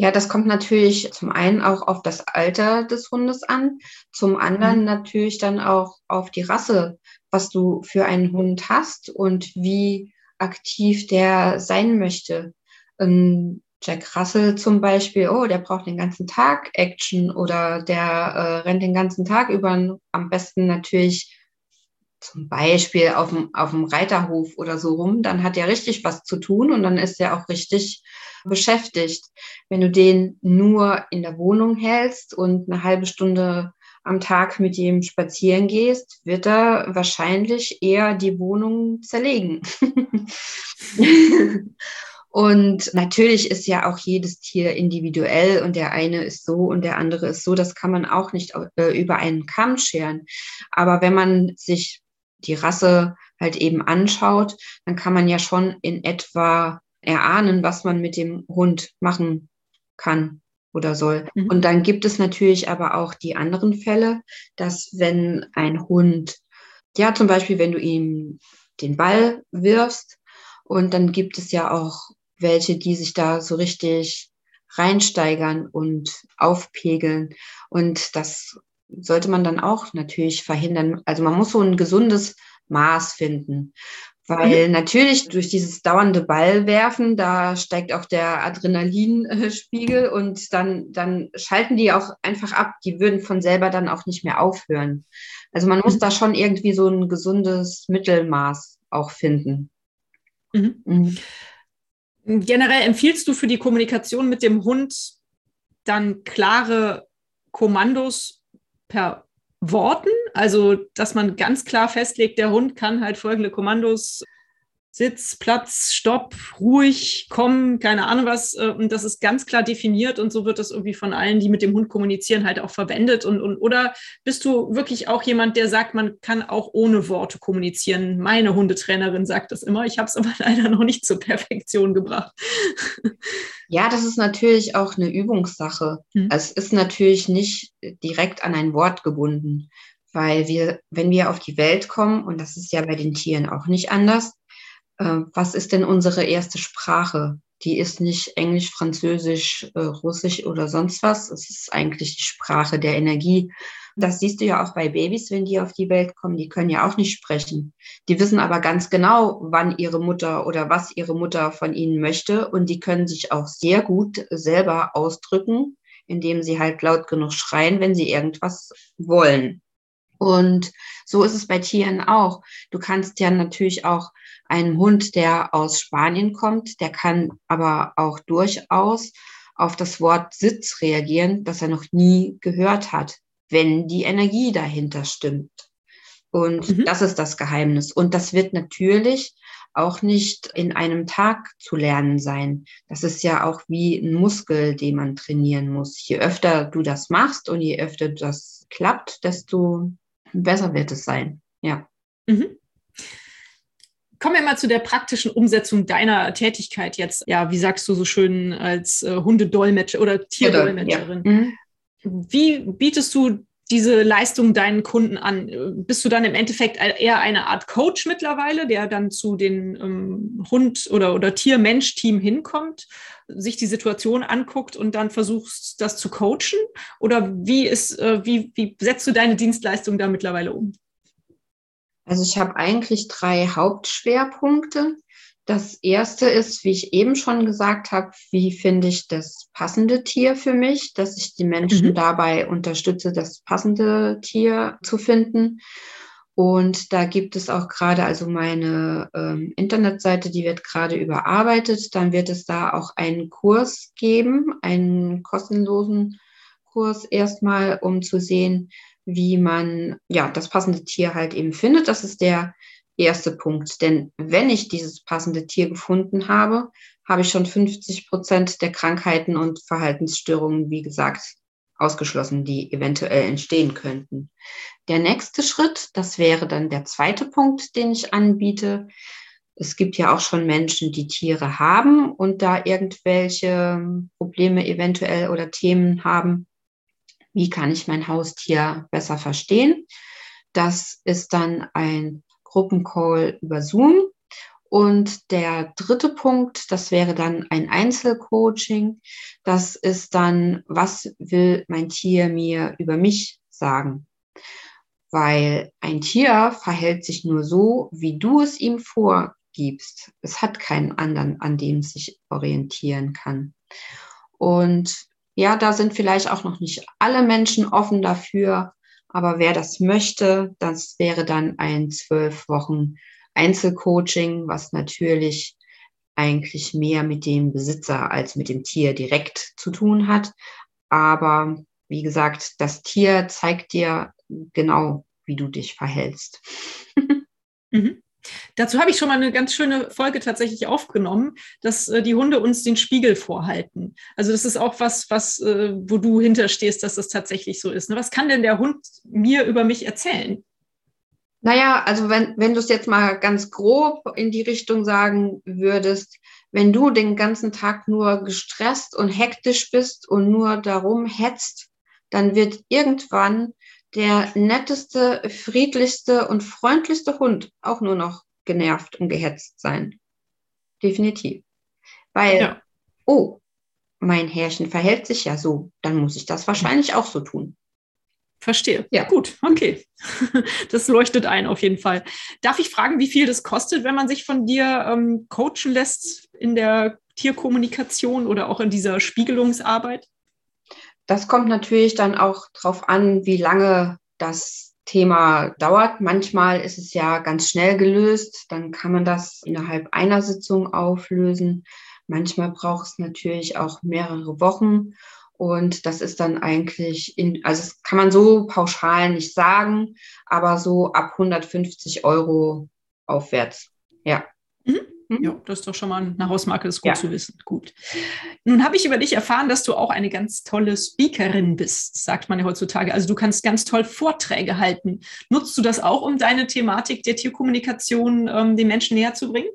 Ja, 0.00 0.10
das 0.10 0.30
kommt 0.30 0.46
natürlich 0.46 1.12
zum 1.12 1.30
einen 1.30 1.60
auch 1.60 1.86
auf 1.86 2.00
das 2.00 2.26
Alter 2.26 2.84
des 2.84 3.10
Hundes 3.10 3.42
an, 3.42 3.80
zum 4.10 4.38
anderen 4.38 4.78
mhm. 4.78 4.84
natürlich 4.86 5.36
dann 5.36 5.60
auch 5.60 5.98
auf 6.08 6.30
die 6.30 6.40
Rasse, 6.40 6.98
was 7.30 7.50
du 7.50 7.82
für 7.82 8.06
einen 8.06 8.32
Hund 8.32 8.70
hast 8.70 9.10
und 9.10 9.54
wie 9.54 10.14
aktiv 10.38 11.06
der 11.06 11.60
sein 11.60 11.98
möchte. 11.98 12.54
Ähm, 12.98 13.60
Jack 13.82 14.16
Russell 14.16 14.54
zum 14.54 14.80
Beispiel, 14.80 15.28
oh, 15.28 15.44
der 15.44 15.58
braucht 15.58 15.86
den 15.86 15.98
ganzen 15.98 16.26
Tag 16.26 16.70
Action 16.72 17.30
oder 17.30 17.82
der 17.82 18.00
äh, 18.00 18.56
rennt 18.60 18.82
den 18.82 18.94
ganzen 18.94 19.26
Tag 19.26 19.50
über, 19.50 19.98
am 20.12 20.30
besten 20.30 20.66
natürlich 20.66 21.39
zum 22.20 22.48
Beispiel 22.48 23.10
auf 23.10 23.30
dem, 23.30 23.50
auf 23.54 23.70
dem 23.70 23.84
Reiterhof 23.84 24.50
oder 24.56 24.78
so 24.78 24.94
rum, 24.94 25.22
dann 25.22 25.42
hat 25.42 25.56
er 25.56 25.68
richtig 25.68 26.04
was 26.04 26.22
zu 26.22 26.36
tun 26.38 26.72
und 26.72 26.82
dann 26.82 26.98
ist 26.98 27.20
er 27.20 27.36
auch 27.36 27.48
richtig 27.48 28.02
beschäftigt. 28.44 29.26
Wenn 29.68 29.80
du 29.80 29.90
den 29.90 30.38
nur 30.42 31.04
in 31.10 31.22
der 31.22 31.38
Wohnung 31.38 31.76
hältst 31.76 32.34
und 32.34 32.70
eine 32.70 32.82
halbe 32.82 33.06
Stunde 33.06 33.72
am 34.02 34.20
Tag 34.20 34.60
mit 34.60 34.78
ihm 34.78 35.02
spazieren 35.02 35.68
gehst, 35.68 36.20
wird 36.24 36.46
er 36.46 36.94
wahrscheinlich 36.94 37.82
eher 37.82 38.14
die 38.14 38.38
Wohnung 38.38 39.02
zerlegen. 39.02 39.60
und 42.30 42.94
natürlich 42.94 43.50
ist 43.50 43.66
ja 43.66 43.90
auch 43.90 43.98
jedes 43.98 44.40
Tier 44.40 44.74
individuell 44.74 45.62
und 45.62 45.76
der 45.76 45.92
eine 45.92 46.24
ist 46.24 46.46
so 46.46 46.54
und 46.54 46.82
der 46.82 46.96
andere 46.96 47.28
ist 47.28 47.44
so. 47.44 47.54
Das 47.54 47.74
kann 47.74 47.90
man 47.90 48.06
auch 48.06 48.32
nicht 48.32 48.54
äh, 48.76 48.98
über 48.98 49.16
einen 49.16 49.44
Kamm 49.44 49.76
scheren. 49.76 50.24
Aber 50.70 51.02
wenn 51.02 51.14
man 51.14 51.52
sich 51.56 52.00
die 52.44 52.54
Rasse 52.54 53.16
halt 53.40 53.56
eben 53.56 53.82
anschaut, 53.82 54.56
dann 54.84 54.96
kann 54.96 55.14
man 55.14 55.28
ja 55.28 55.38
schon 55.38 55.76
in 55.82 56.04
etwa 56.04 56.80
erahnen, 57.00 57.62
was 57.62 57.84
man 57.84 58.00
mit 58.00 58.16
dem 58.16 58.44
Hund 58.48 58.90
machen 59.00 59.48
kann 59.96 60.42
oder 60.72 60.94
soll. 60.94 61.28
Mhm. 61.34 61.48
Und 61.48 61.62
dann 61.62 61.82
gibt 61.82 62.04
es 62.04 62.18
natürlich 62.18 62.68
aber 62.68 62.94
auch 62.94 63.14
die 63.14 63.36
anderen 63.36 63.74
Fälle, 63.74 64.22
dass 64.56 64.90
wenn 64.92 65.46
ein 65.54 65.88
Hund, 65.88 66.38
ja 66.96 67.14
zum 67.14 67.26
Beispiel, 67.26 67.58
wenn 67.58 67.72
du 67.72 67.78
ihm 67.78 68.38
den 68.80 68.96
Ball 68.96 69.42
wirfst 69.50 70.18
und 70.64 70.94
dann 70.94 71.12
gibt 71.12 71.38
es 71.38 71.52
ja 71.52 71.70
auch 71.70 72.10
welche, 72.38 72.78
die 72.78 72.96
sich 72.96 73.12
da 73.12 73.40
so 73.40 73.56
richtig 73.56 74.30
reinsteigern 74.74 75.66
und 75.66 76.22
aufpegeln. 76.36 77.34
Und 77.68 78.14
das 78.16 78.58
sollte 79.00 79.30
man 79.30 79.44
dann 79.44 79.60
auch 79.60 79.92
natürlich 79.92 80.42
verhindern. 80.42 81.02
Also 81.04 81.22
man 81.22 81.34
muss 81.34 81.52
so 81.52 81.60
ein 81.60 81.76
gesundes 81.76 82.36
Maß 82.68 83.14
finden. 83.14 83.72
Weil 84.26 84.68
mhm. 84.68 84.72
natürlich 84.72 85.28
durch 85.28 85.48
dieses 85.48 85.82
dauernde 85.82 86.22
Ballwerfen, 86.22 87.16
da 87.16 87.56
steigt 87.56 87.92
auch 87.92 88.04
der 88.04 88.44
Adrenalinspiegel 88.44 90.08
und 90.08 90.52
dann, 90.52 90.92
dann 90.92 91.30
schalten 91.34 91.76
die 91.76 91.90
auch 91.90 92.10
einfach 92.22 92.52
ab. 92.52 92.74
Die 92.84 93.00
würden 93.00 93.20
von 93.20 93.42
selber 93.42 93.70
dann 93.70 93.88
auch 93.88 94.06
nicht 94.06 94.24
mehr 94.24 94.40
aufhören. 94.40 95.04
Also 95.50 95.66
man 95.66 95.80
muss 95.80 95.94
mhm. 95.94 95.98
da 95.98 96.10
schon 96.12 96.34
irgendwie 96.36 96.72
so 96.72 96.86
ein 96.86 97.08
gesundes 97.08 97.86
Mittelmaß 97.88 98.78
auch 98.88 99.10
finden. 99.10 99.70
Mhm. 100.52 100.82
mhm. 100.84 101.18
Generell 102.24 102.82
empfiehlst 102.82 103.26
du 103.26 103.32
für 103.34 103.48
die 103.48 103.58
Kommunikation 103.58 104.28
mit 104.28 104.42
dem 104.44 104.62
Hund 104.62 104.94
dann 105.84 106.22
klare 106.22 107.08
Kommandos 107.50 108.39
per 108.90 109.24
Worten, 109.62 110.10
also 110.34 110.76
dass 110.94 111.14
man 111.14 111.36
ganz 111.36 111.64
klar 111.64 111.88
festlegt, 111.88 112.38
der 112.38 112.50
Hund 112.50 112.76
kann 112.76 113.02
halt 113.02 113.16
folgende 113.16 113.50
Kommandos 113.50 114.22
Sitz, 114.92 115.36
Platz, 115.36 115.92
Stopp, 115.92 116.34
ruhig, 116.58 117.28
komm, 117.30 117.78
keine 117.78 118.06
Ahnung 118.08 118.26
was. 118.26 118.54
Äh, 118.54 118.74
und 118.76 118.90
das 118.90 119.04
ist 119.04 119.20
ganz 119.20 119.46
klar 119.46 119.62
definiert 119.62 120.18
und 120.18 120.32
so 120.32 120.44
wird 120.44 120.58
das 120.58 120.70
irgendwie 120.70 120.94
von 120.94 121.12
allen, 121.12 121.38
die 121.38 121.48
mit 121.48 121.62
dem 121.62 121.72
Hund 121.74 121.88
kommunizieren, 121.88 122.44
halt 122.44 122.58
auch 122.58 122.70
verwendet. 122.70 123.24
Und, 123.24 123.40
und 123.40 123.56
oder 123.58 123.94
bist 124.24 124.44
du 124.44 124.74
wirklich 124.74 125.08
auch 125.08 125.22
jemand, 125.22 125.56
der 125.56 125.68
sagt, 125.68 125.94
man 125.94 126.20
kann 126.20 126.42
auch 126.42 126.70
ohne 126.72 127.08
Worte 127.08 127.38
kommunizieren? 127.38 128.18
Meine 128.18 128.54
Hundetrainerin 128.54 129.26
sagt 129.26 129.52
das 129.52 129.62
immer. 129.62 129.84
Ich 129.84 129.98
habe 129.98 130.08
es 130.08 130.16
aber 130.16 130.32
leider 130.38 130.68
noch 130.68 130.84
nicht 130.84 131.06
zur 131.06 131.20
Perfektion 131.20 131.94
gebracht. 131.94 132.32
Ja, 133.72 133.88
das 133.88 134.04
ist 134.04 134.18
natürlich 134.18 134.74
auch 134.74 134.96
eine 134.96 135.08
Übungssache. 135.08 135.98
Hm. 136.12 136.28
Es 136.32 136.50
ist 136.50 136.72
natürlich 136.72 137.28
nicht 137.28 137.72
direkt 138.02 138.42
an 138.42 138.56
ein 138.56 138.72
Wort 138.72 139.04
gebunden, 139.04 139.70
weil 140.12 140.48
wir, 140.48 140.80
wenn 140.90 141.12
wir 141.12 141.30
auf 141.30 141.38
die 141.38 141.56
Welt 141.56 141.86
kommen, 141.86 142.24
und 142.24 142.40
das 142.40 142.56
ist 142.56 142.72
ja 142.72 142.82
bei 142.82 142.96
den 142.96 143.14
Tieren 143.14 143.48
auch 143.48 143.68
nicht 143.68 143.92
anders, 143.92 144.32
was 145.32 145.54
ist 145.54 145.72
denn 145.72 145.84
unsere 145.84 146.24
erste 146.24 146.58
Sprache? 146.58 147.40
Die 147.62 147.78
ist 147.78 148.00
nicht 148.00 148.36
Englisch, 148.36 148.70
Französisch, 148.70 149.70
äh, 149.74 149.80
Russisch 149.80 150.44
oder 150.44 150.68
sonst 150.68 151.02
was. 151.02 151.30
Es 151.30 151.48
ist 151.50 151.72
eigentlich 151.72 152.16
die 152.16 152.22
Sprache 152.22 152.78
der 152.78 152.96
Energie. 152.96 153.52
Das 153.96 154.20
siehst 154.20 154.40
du 154.40 154.44
ja 154.44 154.62
auch 154.62 154.74
bei 154.74 154.88
Babys, 154.88 155.30
wenn 155.30 155.44
die 155.44 155.60
auf 155.60 155.72
die 155.72 155.88
Welt 155.88 156.14
kommen. 156.16 156.36
Die 156.36 156.48
können 156.48 156.70
ja 156.70 156.88
auch 156.88 156.96
nicht 156.96 157.12
sprechen. 157.12 157.74
Die 158.08 158.20
wissen 158.20 158.38
aber 158.38 158.60
ganz 158.60 158.88
genau, 158.88 159.40
wann 159.42 159.76
ihre 159.78 160.00
Mutter 160.00 160.46
oder 160.46 160.70
was 160.70 160.94
ihre 160.96 161.14
Mutter 161.14 161.52
von 161.52 161.74
ihnen 161.74 162.00
möchte. 162.00 162.48
Und 162.48 162.70
die 162.70 162.80
können 162.80 163.08
sich 163.08 163.32
auch 163.32 163.46
sehr 163.46 163.82
gut 163.82 164.24
selber 164.30 164.94
ausdrücken, 164.94 165.76
indem 166.06 166.42
sie 166.42 166.58
halt 166.58 166.82
laut 166.82 167.08
genug 167.08 167.32
schreien, 167.32 167.80
wenn 167.80 167.94
sie 167.94 168.10
irgendwas 168.10 168.70
wollen. 168.96 169.60
Und 170.18 170.72
so 171.06 171.24
ist 171.24 171.34
es 171.34 171.46
bei 171.46 171.58
Tieren 171.58 172.00
auch. 172.02 172.42
Du 172.70 172.78
kannst 172.78 173.20
ja 173.20 173.30
natürlich 173.30 173.86
auch 173.86 174.10
einen 174.50 174.78
Hund, 174.78 175.14
der 175.14 175.54
aus 175.54 175.80
Spanien 175.80 176.32
kommt, 176.32 176.80
der 176.80 176.90
kann 176.90 177.30
aber 177.48 177.92
auch 177.96 178.18
durchaus 178.20 179.12
auf 179.54 179.76
das 179.76 180.00
Wort 180.00 180.34
Sitz 180.34 180.80
reagieren, 180.80 181.44
das 181.44 181.62
er 181.62 181.68
noch 181.68 181.84
nie 181.92 182.38
gehört 182.40 182.92
hat, 182.92 183.18
wenn 183.48 183.88
die 183.88 184.02
Energie 184.02 184.52
dahinter 184.52 185.04
stimmt. 185.04 185.50
Und 186.30 186.78
mhm. 186.78 186.84
das 186.84 187.02
ist 187.02 187.18
das 187.18 187.36
Geheimnis. 187.36 187.92
Und 187.92 188.14
das 188.14 188.32
wird 188.32 188.52
natürlich 188.52 189.34
auch 189.72 190.02
nicht 190.02 190.50
in 190.54 190.72
einem 190.72 191.06
Tag 191.06 191.50
zu 191.58 191.76
lernen 191.76 192.18
sein. 192.18 192.64
Das 192.88 193.04
ist 193.04 193.22
ja 193.22 193.44
auch 193.44 193.62
wie 193.68 193.98
ein 193.98 194.14
Muskel, 194.14 194.74
den 194.74 194.96
man 194.96 195.16
trainieren 195.16 195.68
muss. 195.68 196.06
Je 196.06 196.18
öfter 196.18 196.64
du 196.64 196.82
das 196.82 197.10
machst 197.10 197.48
und 197.48 197.60
je 197.60 197.80
öfter 197.80 198.08
das 198.08 198.66
klappt, 198.70 199.22
desto 199.24 199.92
besser 200.32 200.74
wird 200.74 200.90
es 200.92 201.04
sein. 201.04 201.40
Ja. 201.62 201.88
Mhm. 202.26 202.59
Kommen 204.20 204.34
wir 204.34 204.42
mal 204.42 204.58
zu 204.58 204.68
der 204.68 204.80
praktischen 204.80 205.30
Umsetzung 205.30 205.86
deiner 205.86 206.32
Tätigkeit 206.34 206.98
jetzt. 206.98 207.24
Ja, 207.26 207.50
wie 207.50 207.58
sagst 207.58 207.88
du 207.88 207.94
so 207.94 208.04
schön 208.04 208.52
als 208.52 209.02
äh, 209.02 209.16
Hundedolmetscher 209.16 210.00
oder 210.00 210.28
Tierdolmetscherin? 210.28 211.22
Ja. 211.24 211.32
Mhm. 211.32 211.52
Wie 212.02 212.58
bietest 212.60 213.14
du 213.14 213.46
diese 213.70 214.02
Leistung 214.02 214.52
deinen 214.52 214.82
Kunden 214.82 215.16
an? 215.16 215.84
Bist 215.86 216.04
du 216.04 216.08
dann 216.08 216.24
im 216.24 216.34
Endeffekt 216.34 216.76
eher 216.76 217.20
eine 217.20 217.46
Art 217.46 217.66
Coach 217.66 218.04
mittlerweile, 218.06 218.66
der 218.66 218.86
dann 218.86 219.10
zu 219.10 219.36
den 219.36 219.76
ähm, 219.76 220.44
Hund- 220.50 220.88
oder, 220.90 221.14
oder 221.14 221.34
Tier-Mensch-Team 221.34 222.20
hinkommt, 222.20 222.88
sich 223.28 223.56
die 223.56 223.66
Situation 223.66 224.22
anguckt 224.22 224.76
und 224.76 224.94
dann 224.94 225.10
versuchst, 225.10 225.80
das 225.80 225.96
zu 225.96 226.10
coachen? 226.10 226.58
Oder 226.98 227.32
wie, 227.34 227.66
ist, 227.66 227.98
äh, 227.98 228.24
wie, 228.24 228.52
wie 228.54 228.76
setzt 228.80 229.06
du 229.06 229.12
deine 229.12 229.36
Dienstleistung 229.36 229.98
da 229.98 230.08
mittlerweile 230.08 230.52
um? 230.52 230.72
Also 232.10 232.24
ich 232.24 232.38
habe 232.38 232.56
eigentlich 232.56 233.06
drei 233.06 233.46
Hauptschwerpunkte. 233.46 234.96
Das 235.44 235.74
erste 235.74 236.28
ist, 236.28 236.64
wie 236.64 236.72
ich 236.72 236.92
eben 236.92 237.14
schon 237.14 237.46
gesagt 237.46 237.92
habe, 237.92 238.10
wie 238.32 238.50
finde 238.50 238.88
ich 238.88 239.06
das 239.06 239.48
passende 239.52 240.02
Tier 240.02 240.34
für 240.34 240.52
mich, 240.52 240.92
dass 240.92 241.16
ich 241.16 241.36
die 241.36 241.44
Menschen 241.44 241.90
mhm. 241.90 241.94
dabei 241.94 242.48
unterstütze, 242.48 243.12
das 243.12 243.42
passende 243.42 244.18
Tier 244.22 244.76
zu 244.82 244.98
finden. 244.98 245.60
Und 246.34 246.92
da 246.92 247.04
gibt 247.04 247.36
es 247.36 247.48
auch 247.48 247.68
gerade, 247.68 248.02
also 248.02 248.28
meine 248.28 249.08
ähm, 249.14 249.52
Internetseite, 249.54 250.32
die 250.32 250.42
wird 250.42 250.64
gerade 250.64 250.96
überarbeitet. 250.96 251.94
Dann 251.94 252.10
wird 252.10 252.28
es 252.28 252.44
da 252.44 252.72
auch 252.72 252.90
einen 252.96 253.30
Kurs 253.30 253.92
geben, 253.94 254.54
einen 254.62 255.22
kostenlosen 255.22 256.18
Kurs 256.64 257.04
erstmal, 257.04 257.78
um 257.80 258.02
zu 258.02 258.18
sehen, 258.18 258.70
wie 259.14 259.38
man 259.38 259.96
ja 260.08 260.30
das 260.30 260.48
passende 260.48 260.84
Tier 260.84 261.14
halt 261.14 261.34
eben 261.34 261.52
findet. 261.52 261.88
Das 261.88 262.04
ist 262.04 262.20
der 262.20 262.54
erste 262.96 263.32
Punkt. 263.32 263.80
Denn 263.80 264.12
wenn 264.18 264.50
ich 264.50 264.68
dieses 264.68 265.02
passende 265.02 265.46
Tier 265.46 265.68
gefunden 265.68 266.28
habe, 266.28 266.70
habe 267.08 267.22
ich 267.22 267.30
schon 267.30 267.46
50 267.46 268.08
Prozent 268.08 268.62
der 268.62 268.72
Krankheiten 268.72 269.36
und 269.36 269.60
Verhaltensstörungen, 269.66 270.70
wie 270.70 270.82
gesagt, 270.82 271.22
ausgeschlossen, 271.76 272.44
die 272.44 272.72
eventuell 272.72 273.26
entstehen 273.26 273.74
könnten. 273.74 274.30
Der 274.88 274.98
nächste 274.98 275.42
Schritt, 275.42 275.88
das 275.94 276.18
wäre 276.18 276.46
dann 276.46 276.68
der 276.68 276.84
zweite 276.84 277.26
Punkt, 277.26 277.74
den 277.74 277.90
ich 277.92 278.12
anbiete. 278.12 278.88
Es 279.56 279.76
gibt 279.76 279.96
ja 279.96 280.14
auch 280.14 280.20
schon 280.20 280.46
Menschen, 280.46 280.92
die 280.92 281.06
Tiere 281.06 281.58
haben 281.58 282.12
und 282.12 282.42
da 282.42 282.62
irgendwelche 282.64 284.08
Probleme 284.18 284.66
eventuell 284.66 285.30
oder 285.30 285.50
Themen 285.50 286.04
haben. 286.04 286.46
Wie 287.32 287.50
kann 287.50 287.70
ich 287.70 287.88
mein 287.88 288.08
Haustier 288.08 288.88
besser 288.90 289.18
verstehen? 289.18 289.86
Das 290.52 291.00
ist 291.04 291.32
dann 291.32 291.68
ein 291.74 292.22
Gruppencall 292.44 293.38
über 293.40 293.62
Zoom. 293.62 294.10
Und 294.68 295.32
der 295.32 295.72
dritte 295.76 296.10
Punkt, 296.10 296.70
das 296.70 296.92
wäre 296.92 297.14
dann 297.14 297.46
ein 297.50 297.68
Einzelcoaching. 297.68 299.00
Das 299.42 299.74
ist 299.74 300.14
dann, 300.14 300.62
was 300.66 301.12
will 301.18 301.64
mein 301.66 301.88
Tier 301.88 302.28
mir 302.28 302.76
über 302.78 302.96
mich 302.96 303.40
sagen? 303.48 304.06
Weil 305.10 305.72
ein 305.80 306.00
Tier 306.00 306.52
verhält 306.52 307.04
sich 307.04 307.24
nur 307.24 307.42
so, 307.42 307.88
wie 307.92 308.16
du 308.18 308.40
es 308.40 308.60
ihm 308.60 308.78
vorgibst. 308.78 310.12
Es 310.20 310.40
hat 310.40 310.60
keinen 310.60 310.92
anderen, 310.92 311.40
an 311.40 311.56
dem 311.56 311.78
es 311.78 311.92
sich 311.92 312.20
orientieren 312.28 313.12
kann. 313.12 313.54
Und 314.38 315.09
ja, 315.40 315.56
da 315.56 315.72
sind 315.72 315.94
vielleicht 315.94 316.30
auch 316.30 316.44
noch 316.44 316.60
nicht 316.60 316.84
alle 316.98 317.22
Menschen 317.22 317.66
offen 317.66 318.02
dafür, 318.02 318.74
aber 319.08 319.38
wer 319.38 319.54
das 319.54 319.80
möchte, 319.80 320.54
das 320.58 320.96
wäre 320.98 321.24
dann 321.24 321.58
ein 321.58 321.90
zwölf 321.90 322.46
Wochen 322.46 322.96
Einzelcoaching, 323.32 324.48
was 324.48 324.74
natürlich 324.74 325.56
eigentlich 326.14 326.74
mehr 326.74 327.04
mit 327.04 327.24
dem 327.24 327.54
Besitzer 327.54 328.10
als 328.10 328.36
mit 328.36 328.50
dem 328.50 328.64
Tier 328.64 328.94
direkt 328.94 329.54
zu 329.56 329.70
tun 329.70 330.08
hat. 330.08 330.30
Aber 330.90 331.56
wie 331.88 332.02
gesagt, 332.02 332.56
das 332.58 332.82
Tier 332.82 333.28
zeigt 333.28 333.72
dir 333.72 334.12
genau, 334.52 335.06
wie 335.24 335.36
du 335.36 335.48
dich 335.48 335.72
verhältst. 335.74 336.42
mhm. 337.70 338.02
Dazu 338.56 338.78
habe 338.78 338.90
ich 338.90 338.98
schon 338.98 339.08
mal 339.08 339.14
eine 339.14 339.32
ganz 339.32 339.54
schöne 339.54 339.90
Folge 339.90 340.20
tatsächlich 340.20 340.66
aufgenommen, 340.66 341.34
dass 341.62 341.88
äh, 341.88 342.02
die 342.02 342.14
Hunde 342.14 342.40
uns 342.40 342.62
den 342.62 342.76
Spiegel 342.76 343.16
vorhalten. 343.16 343.94
Also 344.16 344.32
das 344.32 344.44
ist 344.44 344.56
auch 344.56 344.80
was, 344.80 345.10
was, 345.10 345.40
äh, 345.40 345.72
wo 345.74 345.98
du 345.98 346.20
hinterstehst, 346.20 346.82
dass 346.82 346.94
das 346.96 347.08
tatsächlich 347.08 347.60
so 347.60 347.70
ist. 347.70 347.90
Ne? 347.90 347.96
Was 347.96 348.10
kann 348.10 348.28
denn 348.28 348.42
der 348.42 348.58
Hund 348.58 348.86
mir 349.04 349.44
über 349.44 349.64
mich 349.64 349.86
erzählen? 349.86 350.44
Naja, 351.42 351.82
also 351.84 352.10
wenn, 352.10 352.34
wenn 352.36 352.52
du 352.52 352.60
es 352.60 352.68
jetzt 352.68 352.86
mal 352.86 353.18
ganz 353.18 353.50
grob 353.50 354.02
in 354.14 354.30
die 354.30 354.42
Richtung 354.42 354.84
sagen 354.84 355.40
würdest, 355.46 356.18
wenn 356.52 356.72
du 356.72 356.90
den 356.90 357.16
ganzen 357.16 357.50
Tag 357.50 357.88
nur 357.88 358.24
gestresst 358.24 358.94
und 358.94 359.08
hektisch 359.08 359.70
bist 359.70 360.06
und 360.06 360.30
nur 360.30 360.58
darum 360.58 361.06
hetzt, 361.06 361.68
dann 362.10 362.34
wird 362.34 362.60
irgendwann 362.68 363.54
der 363.94 364.30
netteste, 364.34 365.28
friedlichste 365.28 366.28
und 366.28 366.42
freundlichste 366.42 367.18
Hund 367.18 367.50
auch 367.60 367.80
nur 367.80 367.94
noch 367.94 368.24
genervt 368.44 368.96
und 368.96 369.08
gehetzt 369.08 369.60
sein. 369.60 369.98
Definitiv. 370.82 371.42
Weil, 372.12 372.40
ja. 372.40 372.62
oh, 373.06 373.40
mein 373.98 374.28
Herrchen 374.28 374.70
verhält 374.70 375.06
sich 375.06 375.24
ja 375.24 375.36
so, 375.36 375.70
dann 375.82 375.96
muss 375.96 376.16
ich 376.16 376.26
das 376.26 376.46
wahrscheinlich 376.46 376.94
auch 376.94 377.06
so 377.06 377.20
tun. 377.20 377.56
Verstehe. 378.42 378.86
Ja. 378.90 379.04
Gut, 379.04 379.36
okay. 379.42 379.84
Das 380.70 380.88
leuchtet 380.88 381.26
ein 381.26 381.46
auf 381.46 381.60
jeden 381.60 381.76
Fall. 381.76 382.04
Darf 382.40 382.58
ich 382.58 382.70
fragen, 382.70 382.98
wie 382.98 383.06
viel 383.06 383.26
das 383.26 383.42
kostet, 383.42 383.84
wenn 383.84 383.94
man 383.94 384.08
sich 384.08 384.24
von 384.24 384.46
dir 384.46 384.86
ähm, 384.88 385.26
coachen 385.28 385.72
lässt 385.72 386.28
in 386.32 386.54
der 386.54 386.98
Tierkommunikation 387.16 388.26
oder 388.26 388.48
auch 388.48 388.60
in 388.60 388.70
dieser 388.70 388.98
Spiegelungsarbeit? 388.98 390.06
Das 391.10 391.26
kommt 391.26 391.48
natürlich 391.48 391.96
dann 391.96 392.14
auch 392.14 392.46
darauf 392.54 392.88
an, 392.88 393.26
wie 393.26 393.36
lange 393.36 393.98
das 394.18 394.76
Thema 394.84 395.48
dauert. 395.58 396.00
Manchmal 396.00 396.60
ist 396.60 396.78
es 396.78 396.94
ja 396.94 397.18
ganz 397.18 397.50
schnell 397.50 397.76
gelöst, 397.76 398.46
dann 398.48 398.70
kann 398.70 398.92
man 398.92 399.04
das 399.04 399.40
innerhalb 399.44 399.88
einer 399.90 400.22
Sitzung 400.22 400.72
auflösen. 400.72 401.64
Manchmal 402.06 402.52
braucht 402.52 402.86
es 402.86 402.98
natürlich 403.00 403.56
auch 403.56 403.82
mehrere 403.82 404.38
Wochen. 404.38 404.92
Und 405.32 405.84
das 405.84 406.00
ist 406.00 406.20
dann 406.20 406.38
eigentlich, 406.38 407.18
in, 407.18 407.44
also 407.44 407.60
das 407.60 407.82
kann 407.82 407.96
man 407.96 408.12
so 408.12 408.46
pauschal 408.46 409.10
nicht 409.10 409.34
sagen, 409.34 409.96
aber 410.26 410.58
so 410.58 410.92
ab 410.92 411.14
150 411.14 412.04
Euro 412.04 412.68
aufwärts. 413.06 413.72
Ja. 414.04 414.22
Mhm. 414.62 414.82
Mhm. 415.10 415.22
Ja, 415.22 415.42
das 415.44 415.60
ist 415.60 415.68
doch 415.68 415.74
schon 415.74 415.90
mal 415.90 416.02
eine 416.02 416.28
Hausmarke, 416.28 416.68
das 416.68 416.76
ist 416.76 416.80
gut 416.80 416.88
ja. 416.88 416.94
zu 416.94 417.10
wissen. 417.10 417.38
Gut. 417.44 417.74
Nun 418.44 418.64
habe 418.64 418.76
ich 418.76 418.86
über 418.86 418.96
dich 418.96 419.12
erfahren, 419.12 419.48
dass 419.48 419.62
du 419.62 419.74
auch 419.74 419.90
eine 419.90 420.08
ganz 420.08 420.42
tolle 420.42 420.76
Speakerin 420.76 421.56
bist, 421.56 422.02
sagt 422.02 422.28
man 422.28 422.38
ja 422.38 422.44
heutzutage. 422.44 422.94
Also 422.94 423.06
du 423.06 423.14
kannst 423.14 423.42
ganz 423.42 423.64
toll 423.64 423.84
Vorträge 423.84 424.56
halten. 424.56 425.00
Nutzt 425.28 425.56
du 425.58 425.62
das 425.62 425.80
auch, 425.80 426.02
um 426.02 426.16
deine 426.16 426.46
Thematik 426.46 427.02
der 427.02 427.16
Tierkommunikation 427.16 428.28
ähm, 428.28 428.56
den 428.56 428.68
Menschen 428.68 428.96
näher 428.96 429.14
zu 429.14 429.32
bringen? 429.32 429.50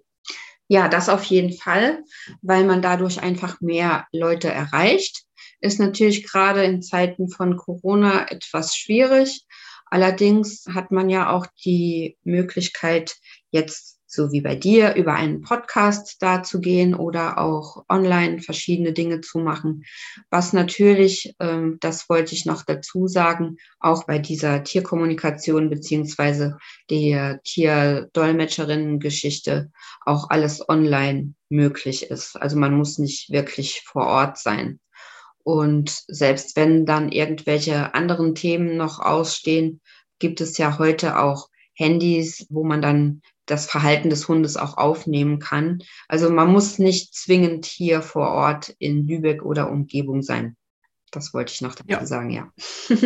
Ja, 0.67 0.87
das 0.87 1.09
auf 1.09 1.23
jeden 1.25 1.53
Fall, 1.53 2.03
weil 2.41 2.63
man 2.63 2.81
dadurch 2.81 3.21
einfach 3.21 3.61
mehr 3.61 4.07
Leute 4.11 4.49
erreicht 4.49 5.25
ist 5.65 5.79
natürlich 5.79 6.23
gerade 6.23 6.63
in 6.63 6.81
Zeiten 6.81 7.29
von 7.29 7.57
Corona 7.57 8.29
etwas 8.29 8.75
schwierig. 8.75 9.45
Allerdings 9.87 10.65
hat 10.73 10.91
man 10.91 11.09
ja 11.09 11.29
auch 11.29 11.47
die 11.63 12.17
Möglichkeit, 12.23 13.15
jetzt 13.51 13.94
so 14.15 14.31
wie 14.31 14.41
bei 14.41 14.55
dir, 14.55 14.95
über 14.95 15.13
einen 15.13 15.41
Podcast 15.41 16.15
da 16.21 16.41
zu 16.41 16.59
gehen 16.61 16.95
oder 16.95 17.37
auch 17.37 17.83
online 17.89 18.41
verschiedene 18.41 18.93
Dinge 18.93 19.19
zu 19.21 19.37
machen. 19.39 19.83
Was 20.29 20.53
natürlich, 20.53 21.35
ähm, 21.39 21.77
das 21.81 22.07
wollte 22.09 22.33
ich 22.33 22.45
noch 22.45 22.63
dazu 22.63 23.07
sagen, 23.07 23.57
auch 23.79 24.05
bei 24.05 24.17
dieser 24.17 24.63
Tierkommunikation 24.63 25.69
beziehungsweise 25.69 26.57
der 26.89 27.41
Tierdolmetscherinnen-Geschichte 27.43 29.69
auch 30.05 30.29
alles 30.29 30.67
online 30.67 31.33
möglich 31.49 32.09
ist. 32.09 32.41
Also 32.41 32.57
man 32.57 32.73
muss 32.73 32.97
nicht 32.97 33.29
wirklich 33.31 33.83
vor 33.85 34.07
Ort 34.07 34.37
sein. 34.37 34.79
Und 35.43 36.03
selbst 36.07 36.55
wenn 36.55 36.87
dann 36.87 37.11
irgendwelche 37.11 37.93
anderen 37.93 38.33
Themen 38.33 38.77
noch 38.77 38.99
ausstehen, 38.99 39.81
gibt 40.17 40.41
es 40.41 40.57
ja 40.57 40.79
heute 40.79 41.19
auch 41.19 41.49
Handys, 41.75 42.47
wo 42.49 42.63
man 42.63 42.81
dann 42.81 43.21
das 43.45 43.69
Verhalten 43.69 44.09
des 44.09 44.27
Hundes 44.27 44.57
auch 44.57 44.77
aufnehmen 44.77 45.39
kann. 45.39 45.79
Also 46.07 46.29
man 46.29 46.51
muss 46.51 46.79
nicht 46.79 47.13
zwingend 47.13 47.65
hier 47.65 48.01
vor 48.01 48.29
Ort 48.29 48.75
in 48.79 49.07
Lübeck 49.07 49.43
oder 49.43 49.69
Umgebung 49.69 50.21
sein. 50.21 50.55
Das 51.11 51.33
wollte 51.33 51.53
ich 51.53 51.61
noch 51.61 51.75
dazu 51.75 51.89
ja. 51.89 52.05
sagen, 52.05 52.29
ja. 52.29 52.51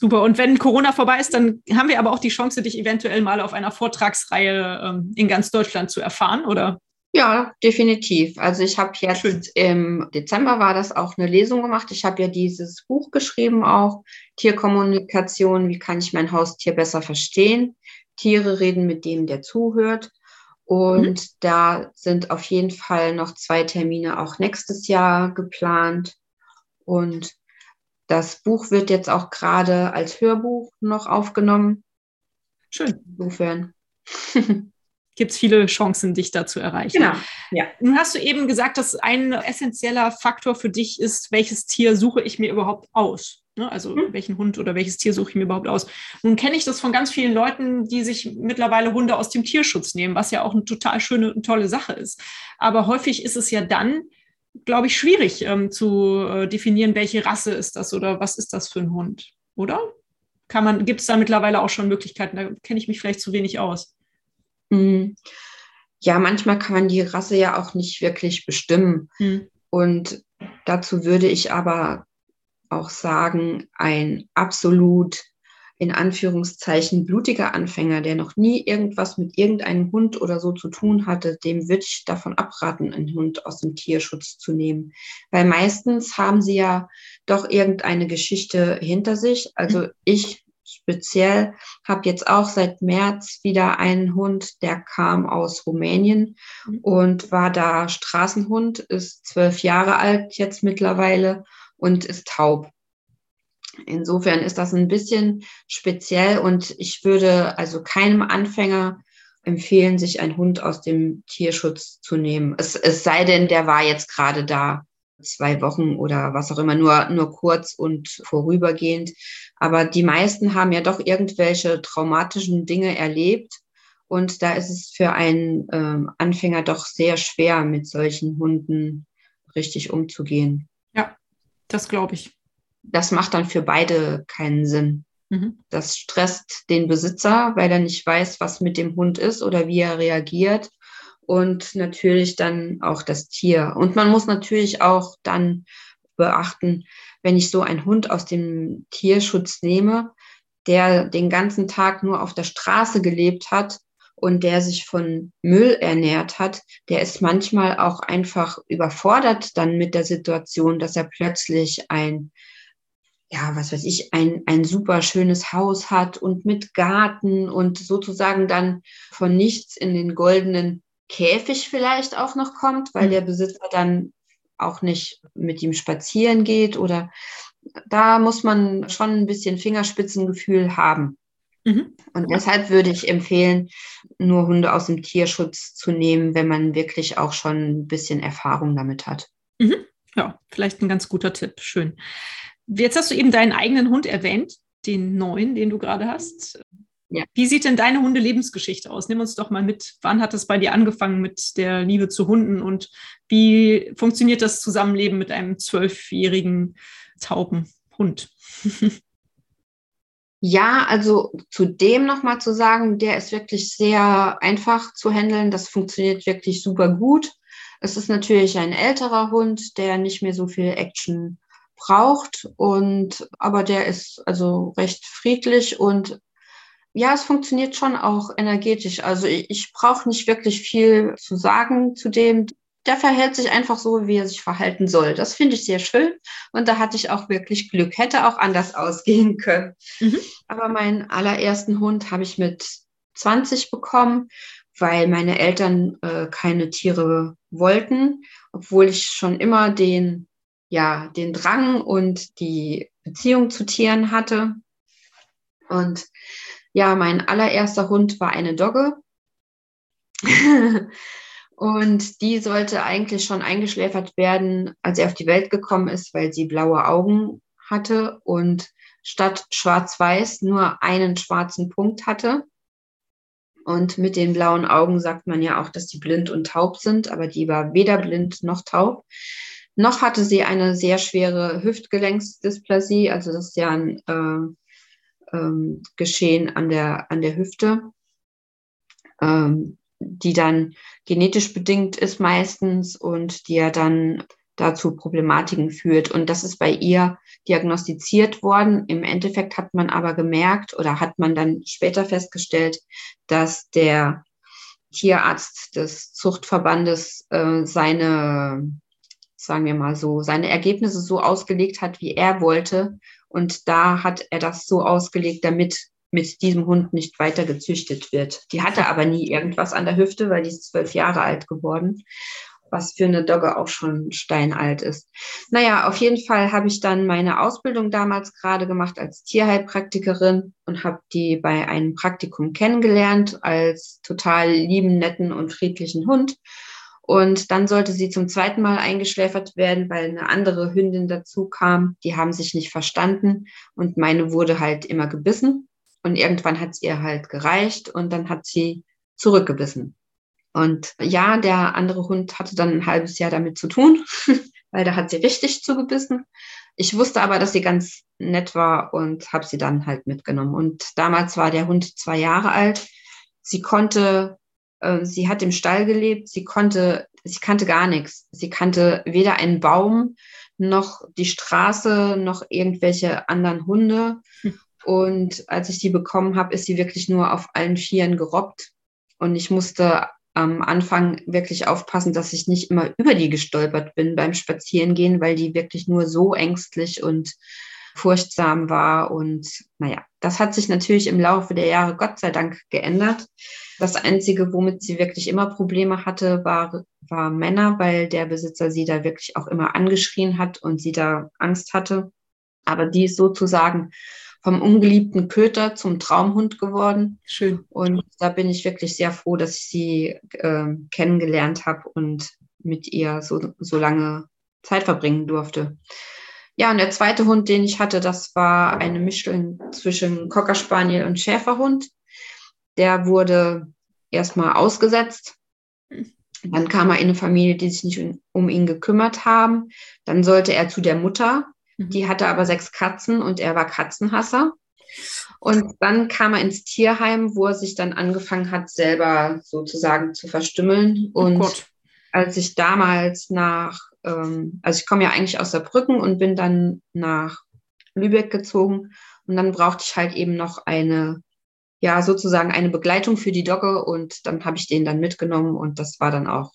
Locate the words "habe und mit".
411.66-412.88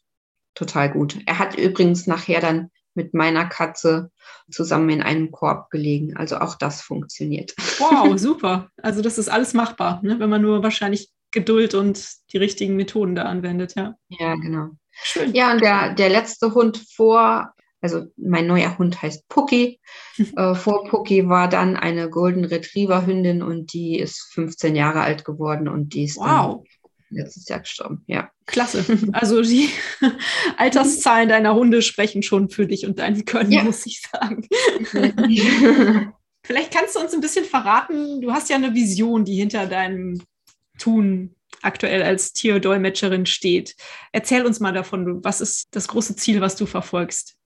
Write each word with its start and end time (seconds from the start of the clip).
total 0.56 0.92
gut. 0.92 1.20
Er 1.26 1.40
hat 1.40 1.56
übrigens 1.56 2.08
nachher 2.08 2.42
dann 2.42 2.70
mit 2.96 3.14
meiner 3.14 3.46
Katze 3.46 4.12
zusammen 4.52 4.90
in 4.90 5.02
einem 5.02 5.32
Korb 5.32 5.70
gelegen. 5.70 6.16
Also 6.16 6.38
auch 6.38 6.56
das 6.56 6.82
funktioniert. 6.82 7.54
Wow, 7.80 8.18
super. 8.18 8.70
Also 8.82 9.02
das 9.02 9.18
ist 9.18 9.30
alles 9.30 9.54
machbar, 9.54 10.00
ne? 10.04 10.20
wenn 10.20 10.30
man 10.30 10.42
nur 10.42 10.64
wahrscheinlich 10.64 11.10
Geduld 11.32 11.74
und 11.74 12.08
die 12.32 12.38
richtigen 12.38 12.76
Methoden 12.76 13.16
da 13.16 13.24
anwendet, 13.24 13.74
ja. 13.76 13.96
Ja, 14.08 14.36
genau. 14.36 14.70
Schön. 14.92 15.34
Ja, 15.34 15.52
und 15.52 15.62
der, 15.62 15.96
der 15.96 16.10
letzte 16.10 16.54
Hund 16.54 16.80
vor, 16.96 17.52
also 17.82 18.06
mein 18.16 18.46
neuer 18.46 18.78
Hund 18.78 19.02
heißt 19.02 19.28
Pucky. 19.28 19.80
äh, 20.38 20.54
vor 20.54 20.88
Pucky 20.88 21.28
war 21.28 21.50
dann 21.50 21.76
eine 21.76 22.10
Golden 22.10 22.46
Retriever 22.46 23.08
Hündin 23.08 23.42
und 23.42 23.74
die 23.74 23.98
ist 23.98 24.30
15 24.34 24.76
Jahre 24.76 25.02
alt 25.02 25.26
geworden 25.26 25.68
und 25.68 25.96
die 25.96 26.04
ist 26.04 26.18
wow. 26.18 26.64
Letztes 27.13 27.47
Jahr 27.47 27.60
gestorben, 27.60 28.04
ja. 28.08 28.30
Klasse. 28.45 28.86
Also 29.13 29.41
die 29.41 29.69
Alterszahlen 30.58 31.30
deiner 31.30 31.56
Hunde 31.56 31.82
sprechen 31.82 32.23
schon 32.23 32.49
für 32.49 32.67
dich 32.67 32.86
und 32.86 32.99
dein 32.99 33.26
Können, 33.26 33.52
ja. 33.52 33.63
muss 33.63 33.86
ich 33.86 34.02
sagen. 34.02 34.47
Vielleicht 36.45 36.73
kannst 36.73 36.95
du 36.95 36.99
uns 36.99 37.13
ein 37.13 37.21
bisschen 37.21 37.45
verraten, 37.45 38.21
du 38.21 38.34
hast 38.34 38.49
ja 38.49 38.58
eine 38.58 38.73
Vision, 38.73 39.23
die 39.23 39.36
hinter 39.36 39.65
deinem 39.65 40.21
Tun 40.78 41.36
aktuell 41.62 42.04
als 42.04 42.34
Tierdolmetscherin 42.34 43.26
steht. 43.26 43.76
Erzähl 44.12 44.45
uns 44.45 44.60
mal 44.60 44.73
davon, 44.73 45.23
was 45.23 45.39
ist 45.39 45.67
das 45.71 45.88
große 45.88 46.15
Ziel, 46.17 46.41
was 46.41 46.56
du 46.56 46.65
verfolgst? 46.65 47.38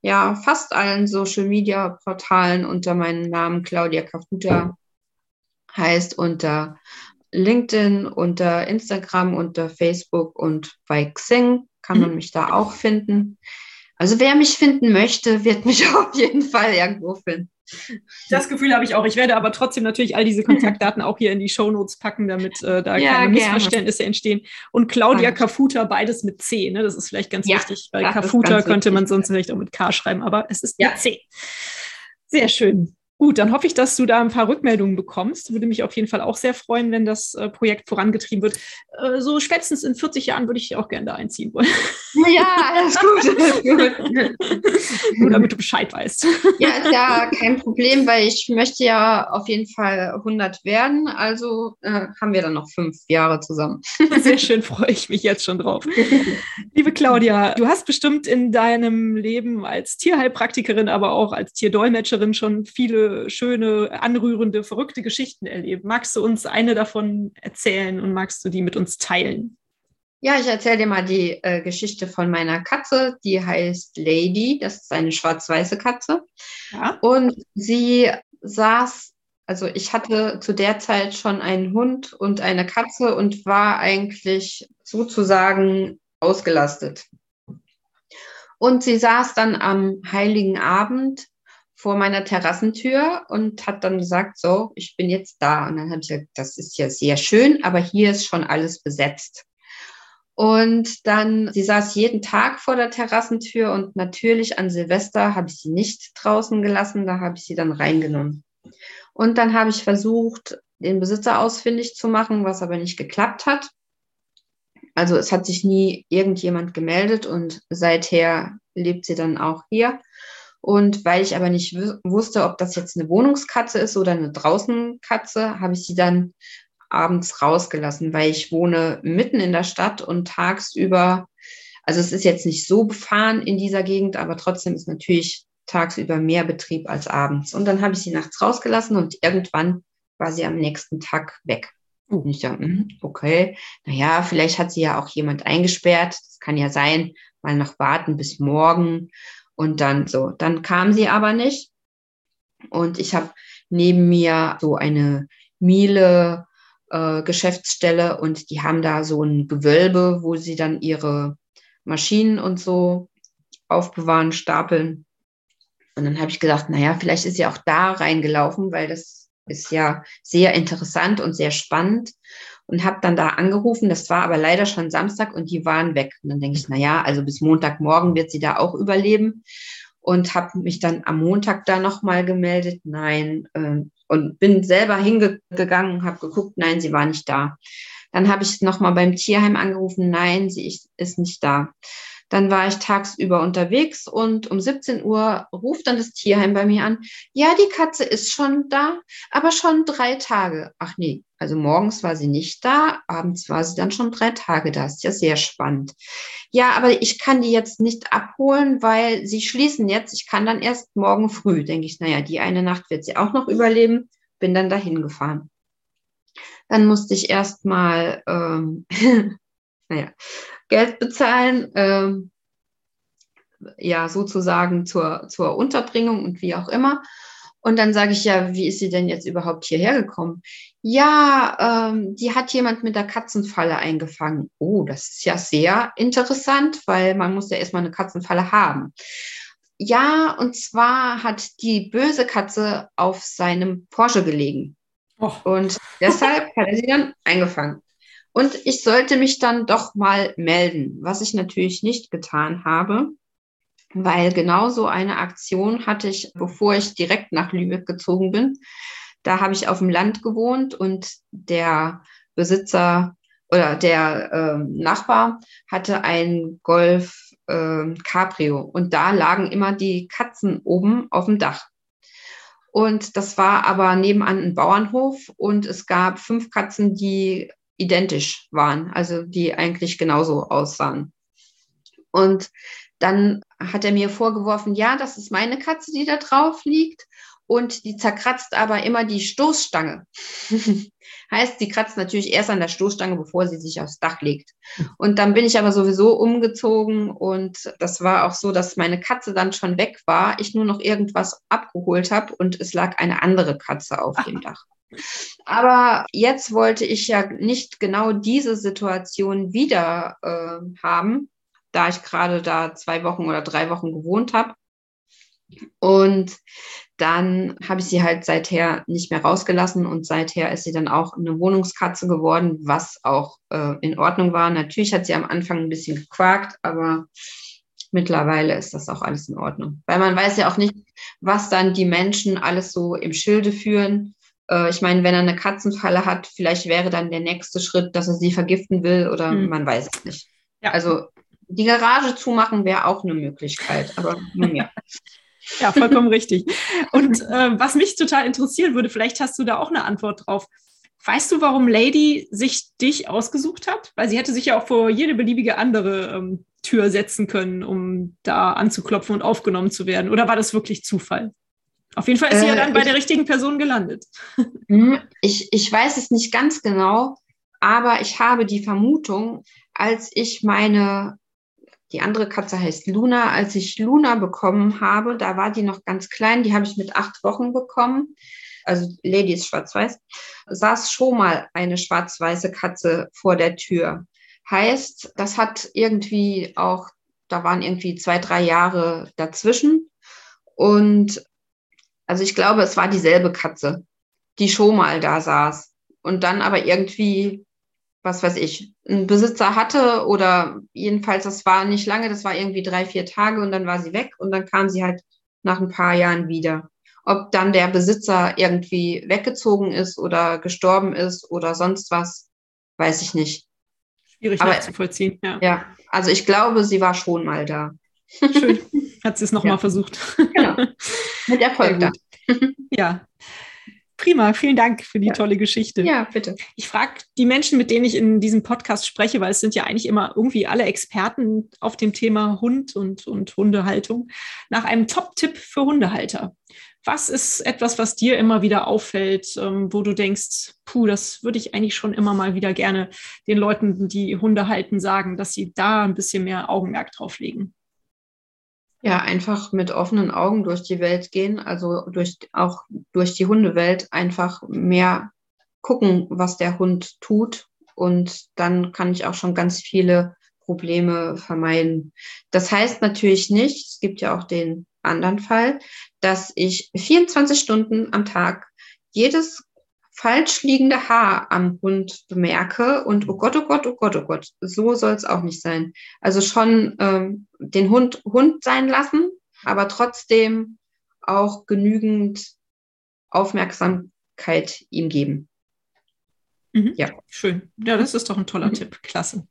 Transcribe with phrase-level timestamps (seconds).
[0.01, 4.79] ja, fast allen Social Media Portalen unter meinem Namen Claudia Kafuta.
[5.77, 6.79] Heißt unter
[7.33, 13.37] LinkedIn, unter Instagram, unter Facebook und bei Xing kann man mich da auch finden.
[13.97, 17.51] Also wer mich finden möchte, wird mich auf jeden Fall irgendwo finden.
[18.31, 19.05] Das Gefühl habe ich auch.
[19.05, 22.63] Ich werde aber trotzdem natürlich all diese Kontaktdaten auch hier in die Shownotes packen, damit
[22.63, 24.43] äh, da ja, keine Missverständnisse entstehen.
[24.73, 25.33] Und Claudia.
[25.33, 26.71] Kafuta, beides mit C.
[26.71, 26.83] Ne?
[26.83, 29.93] Das ist vielleicht ganz ja, wichtig, weil Kafuta könnte man sonst vielleicht auch mit K
[29.93, 30.91] schreiben, aber es ist ja.
[30.91, 31.21] mit C.
[32.27, 32.97] Sehr schön.
[33.19, 35.51] Gut, dann hoffe ich, dass du da ein paar Rückmeldungen bekommst.
[35.53, 38.59] Würde mich auf jeden Fall auch sehr freuen, wenn das äh, Projekt vorangetrieben wird.
[38.99, 41.67] Äh, so spätestens in 40 Jahren würde ich auch gerne da einziehen wollen.
[42.35, 43.39] Ja, alles gut.
[43.39, 45.19] Alles gut.
[45.19, 46.27] Nur damit du Bescheid weißt.
[46.59, 51.09] Ja, ist ja kein Problem, weil ich möchte ja auf jeden Fall 100 werden.
[51.09, 53.83] Also äh, haben wir dann noch fünf Jahre zusammen.
[54.21, 55.85] Sehr schön, freue ich mich jetzt schon drauf.
[56.75, 62.65] Liebe Claudia, du hast bestimmt in deinem Leben als Tierheilpraktikerin, aber auch als Tierdolmetscherin schon
[62.65, 65.85] viele schöne, anrührende, verrückte Geschichten erlebt.
[65.85, 69.57] Magst du uns eine davon erzählen und magst du die mit uns teilen?
[70.21, 73.17] Ja, ich erzähle dir mal die äh, Geschichte von meiner Katze.
[73.23, 74.59] Die heißt Lady.
[74.61, 76.23] Das ist eine schwarz-weiße Katze.
[76.73, 76.99] Ja.
[77.01, 79.13] Und sie saß,
[79.47, 84.69] also ich hatte zu der Zeit schon einen Hund und eine Katze und war eigentlich
[84.83, 87.05] sozusagen ausgelastet.
[88.59, 91.27] Und sie saß dann am heiligen Abend
[91.87, 95.69] vor meiner Terrassentür und hat dann gesagt, so, ich bin jetzt da.
[95.69, 98.83] Und dann habe ich gesagt, das ist ja sehr schön, aber hier ist schon alles
[98.83, 99.45] besetzt.
[100.35, 105.61] Und dann, sie saß jeden Tag vor der Terrassentür und natürlich an Silvester habe ich
[105.61, 108.43] sie nicht draußen gelassen, da habe ich sie dann reingenommen.
[109.13, 113.71] Und dann habe ich versucht, den Besitzer ausfindig zu machen, was aber nicht geklappt hat.
[114.97, 120.01] Also es hat sich nie irgendjemand gemeldet und seither lebt sie dann auch hier.
[120.67, 125.61] Und weil ich aber nicht wusste, ob das jetzt eine Wohnungskatze ist oder eine Draußenkatze,
[125.61, 126.35] habe ich sie dann
[126.91, 131.29] abends rausgelassen, weil ich wohne mitten in der Stadt und tagsüber,
[131.85, 136.17] also es ist jetzt nicht so befahren in dieser Gegend, aber trotzdem ist natürlich tagsüber
[136.17, 137.55] mehr Betrieb als abends.
[137.55, 139.85] Und dann habe ich sie nachts rausgelassen und irgendwann
[140.19, 141.71] war sie am nächsten Tag weg.
[142.09, 142.17] Oh.
[142.17, 146.15] Und ich dachte, hm, okay, naja, vielleicht hat sie ja auch jemand eingesperrt.
[146.15, 149.11] Das kann ja sein, mal noch warten bis morgen.
[149.57, 151.73] Und dann so, dann kam sie aber nicht.
[152.71, 153.33] Und ich habe
[153.71, 156.47] neben mir so eine Miele
[156.91, 161.37] äh, Geschäftsstelle und die haben da so ein Gewölbe, wo sie dann ihre
[161.85, 163.09] Maschinen und so
[163.69, 165.07] aufbewahren, stapeln.
[165.97, 169.71] Und dann habe ich gedacht, naja, vielleicht ist sie auch da reingelaufen, weil das ist
[169.71, 172.13] ja sehr interessant und sehr spannend
[172.67, 173.89] und habe dann da angerufen.
[173.89, 176.13] Das war aber leider schon Samstag und die waren weg.
[176.23, 179.45] Und dann denke ich, na ja, also bis Montagmorgen wird sie da auch überleben
[180.01, 182.81] und habe mich dann am Montag da nochmal gemeldet.
[182.85, 187.57] Nein, äh, und bin selber hingegangen, habe geguckt, nein, sie war nicht da.
[188.13, 191.71] Dann habe ich nochmal beim Tierheim angerufen, nein, sie ist nicht da.
[192.29, 196.85] Dann war ich tagsüber unterwegs und um 17 Uhr ruft dann das Tierheim bei mir
[196.85, 196.99] an.
[197.33, 198.99] Ja, die Katze ist schon da,
[199.31, 200.73] aber schon drei Tage.
[200.79, 204.73] Ach nee, also morgens war sie nicht da, abends war sie dann schon drei Tage
[204.73, 204.87] da.
[204.87, 205.93] Ist ja sehr spannend.
[206.51, 210.15] Ja, aber ich kann die jetzt nicht abholen, weil sie schließen jetzt.
[210.15, 213.33] Ich kann dann erst morgen früh, denke ich, naja, die eine Nacht wird sie auch
[213.33, 214.11] noch überleben.
[214.39, 215.51] Bin dann dahin gefahren.
[216.69, 218.87] Dann musste ich erst mal, ähm,
[219.89, 220.11] naja,
[220.69, 222.31] Geld bezahlen, ähm,
[223.79, 227.03] ja, sozusagen zur, zur Unterbringung und wie auch immer.
[227.61, 230.43] Und dann sage ich ja, wie ist sie denn jetzt überhaupt hierher gekommen?
[230.83, 234.51] Ja, ähm, die hat jemand mit der Katzenfalle eingefangen.
[234.59, 238.93] Oh, das ist ja sehr interessant, weil man muss ja erstmal eine Katzenfalle haben.
[239.79, 244.77] Ja, und zwar hat die böse Katze auf seinem Porsche gelegen.
[245.19, 245.33] Oh.
[245.43, 247.83] Und deshalb hat er sie dann eingefangen.
[248.37, 253.09] Und ich sollte mich dann doch mal melden, was ich natürlich nicht getan habe,
[253.95, 258.59] weil genau so eine Aktion hatte ich, bevor ich direkt nach Lübeck gezogen bin.
[259.23, 262.03] Da habe ich auf dem Land gewohnt und der
[262.35, 263.17] Besitzer
[263.51, 270.61] oder der äh, Nachbar hatte ein Golf äh, Cabrio und da lagen immer die Katzen
[270.63, 271.69] oben auf dem Dach.
[272.71, 278.91] Und das war aber nebenan ein Bauernhof und es gab fünf Katzen, die identisch waren,
[278.93, 281.13] also die eigentlich genauso aussahen.
[282.11, 282.51] Und
[282.99, 287.07] dann hat er mir vorgeworfen, ja, das ist meine Katze, die da drauf liegt
[287.47, 290.07] und die zerkratzt aber immer die Stoßstange.
[291.31, 294.53] heißt, sie kratzt natürlich erst an der Stoßstange, bevor sie sich aufs Dach legt.
[294.99, 299.35] Und dann bin ich aber sowieso umgezogen und das war auch so, dass meine Katze
[299.35, 303.59] dann schon weg war, ich nur noch irgendwas abgeholt habe und es lag eine andere
[303.59, 304.65] Katze auf dem Dach.
[305.45, 311.31] Aber jetzt wollte ich ja nicht genau diese Situation wieder äh, haben,
[311.73, 314.55] da ich gerade da zwei Wochen oder drei Wochen gewohnt habe.
[315.79, 316.37] Und
[316.97, 321.13] dann habe ich sie halt seither nicht mehr rausgelassen und seither ist sie dann auch
[321.13, 324.51] eine Wohnungskatze geworden, was auch äh, in Ordnung war.
[324.51, 327.07] Natürlich hat sie am Anfang ein bisschen gequakt, aber
[327.93, 329.83] mittlerweile ist das auch alles in Ordnung.
[329.87, 330.75] Weil man weiß ja auch nicht,
[331.21, 334.16] was dann die Menschen alles so im Schilde führen.
[334.51, 338.09] Äh, ich meine, wenn er eine Katzenfalle hat, vielleicht wäre dann der nächste Schritt, dass
[338.09, 339.49] er sie vergiften will oder hm.
[339.49, 340.29] man weiß es nicht.
[340.63, 340.73] Ja.
[340.73, 341.07] Also
[341.49, 344.71] die Garage zumachen wäre auch eine Möglichkeit, aber nun ja.
[345.61, 346.45] Ja, vollkommen richtig.
[346.91, 350.47] Und äh, was mich total interessieren würde, vielleicht hast du da auch eine Antwort drauf.
[351.05, 353.93] Weißt du, warum Lady sich dich ausgesucht hat?
[353.95, 358.17] Weil sie hätte sich ja auch vor jede beliebige andere ähm, Tür setzen können, um
[358.25, 360.11] da anzuklopfen und aufgenommen zu werden.
[360.11, 361.33] Oder war das wirklich Zufall?
[361.95, 364.05] Auf jeden Fall ist sie äh, ja dann bei ich, der richtigen Person gelandet.
[364.69, 367.17] Hm, ich, ich weiß es nicht ganz genau,
[367.61, 371.19] aber ich habe die Vermutung, als ich meine
[371.93, 373.31] die andere Katze heißt Luna.
[373.31, 376.97] Als ich Luna bekommen habe, da war die noch ganz klein, die habe ich mit
[376.97, 378.17] acht Wochen bekommen.
[378.65, 379.99] Also Lady ist schwarz-weiß.
[380.49, 384.05] Saß schon mal eine schwarz-weiße Katze vor der Tür.
[384.51, 386.89] Heißt, das hat irgendwie auch,
[387.29, 389.89] da waren irgendwie zwei, drei Jahre dazwischen.
[390.57, 391.23] Und
[392.07, 393.85] also ich glaube, es war dieselbe Katze,
[394.39, 395.73] die schon mal da saß.
[396.03, 397.47] Und dann aber irgendwie
[398.07, 402.63] was weiß ich, einen Besitzer hatte oder jedenfalls, das war nicht lange, das war irgendwie
[402.63, 405.03] drei, vier Tage und dann war sie weg und dann kam sie halt
[405.43, 406.71] nach ein paar Jahren wieder.
[407.05, 412.31] Ob dann der Besitzer irgendwie weggezogen ist oder gestorben ist oder sonst was,
[412.79, 413.49] weiß ich nicht.
[414.05, 415.39] Schwierig Aber, nachzuvollziehen, ja.
[415.43, 417.73] Ja, also ich glaube, sie war schon mal da.
[418.09, 418.61] Schön.
[419.05, 419.59] Hat sie es nochmal ja.
[419.59, 419.99] versucht.
[420.17, 420.57] Genau.
[421.27, 421.93] Mit Erfolg da.
[422.71, 423.07] Ja.
[423.97, 425.15] Prima, vielen Dank für die ja.
[425.15, 425.83] tolle Geschichte.
[425.83, 426.37] Ja, bitte.
[426.55, 429.65] Ich frage die Menschen, mit denen ich in diesem Podcast spreche, weil es sind ja
[429.65, 434.09] eigentlich immer irgendwie alle Experten auf dem Thema Hund und, und Hundehaltung,
[434.51, 436.37] nach einem Top-Tipp für Hundehalter.
[436.85, 441.39] Was ist etwas, was dir immer wieder auffällt, ähm, wo du denkst, puh, das würde
[441.39, 442.91] ich eigentlich schon immer mal wieder gerne
[443.27, 447.55] den Leuten, die Hunde halten, sagen, dass sie da ein bisschen mehr Augenmerk drauf legen?
[448.83, 452.63] Ja, einfach mit offenen Augen durch die Welt gehen, also durch, auch
[452.93, 455.11] durch die Hundewelt einfach mehr
[455.61, 457.47] gucken, was der Hund tut.
[457.75, 461.93] Und dann kann ich auch schon ganz viele Probleme vermeiden.
[462.31, 465.59] Das heißt natürlich nicht, es gibt ja auch den anderen Fall,
[466.01, 468.47] dass ich 24 Stunden am Tag
[468.93, 469.46] jedes
[469.97, 474.29] falsch liegende Haar am Hund bemerke und oh Gott, oh Gott, oh Gott, oh Gott,
[474.41, 475.73] so soll es auch nicht sein.
[476.01, 479.11] Also schon ähm, den Hund Hund sein lassen,
[479.45, 480.59] aber trotzdem
[481.01, 482.35] auch genügend
[483.11, 485.29] Aufmerksamkeit ihm geben.
[486.53, 486.75] Mhm.
[486.77, 486.91] Ja.
[487.07, 487.53] Schön.
[487.57, 488.55] Ja, das ist doch ein toller mhm.
[488.55, 488.83] Tipp.
[488.83, 489.27] Klasse.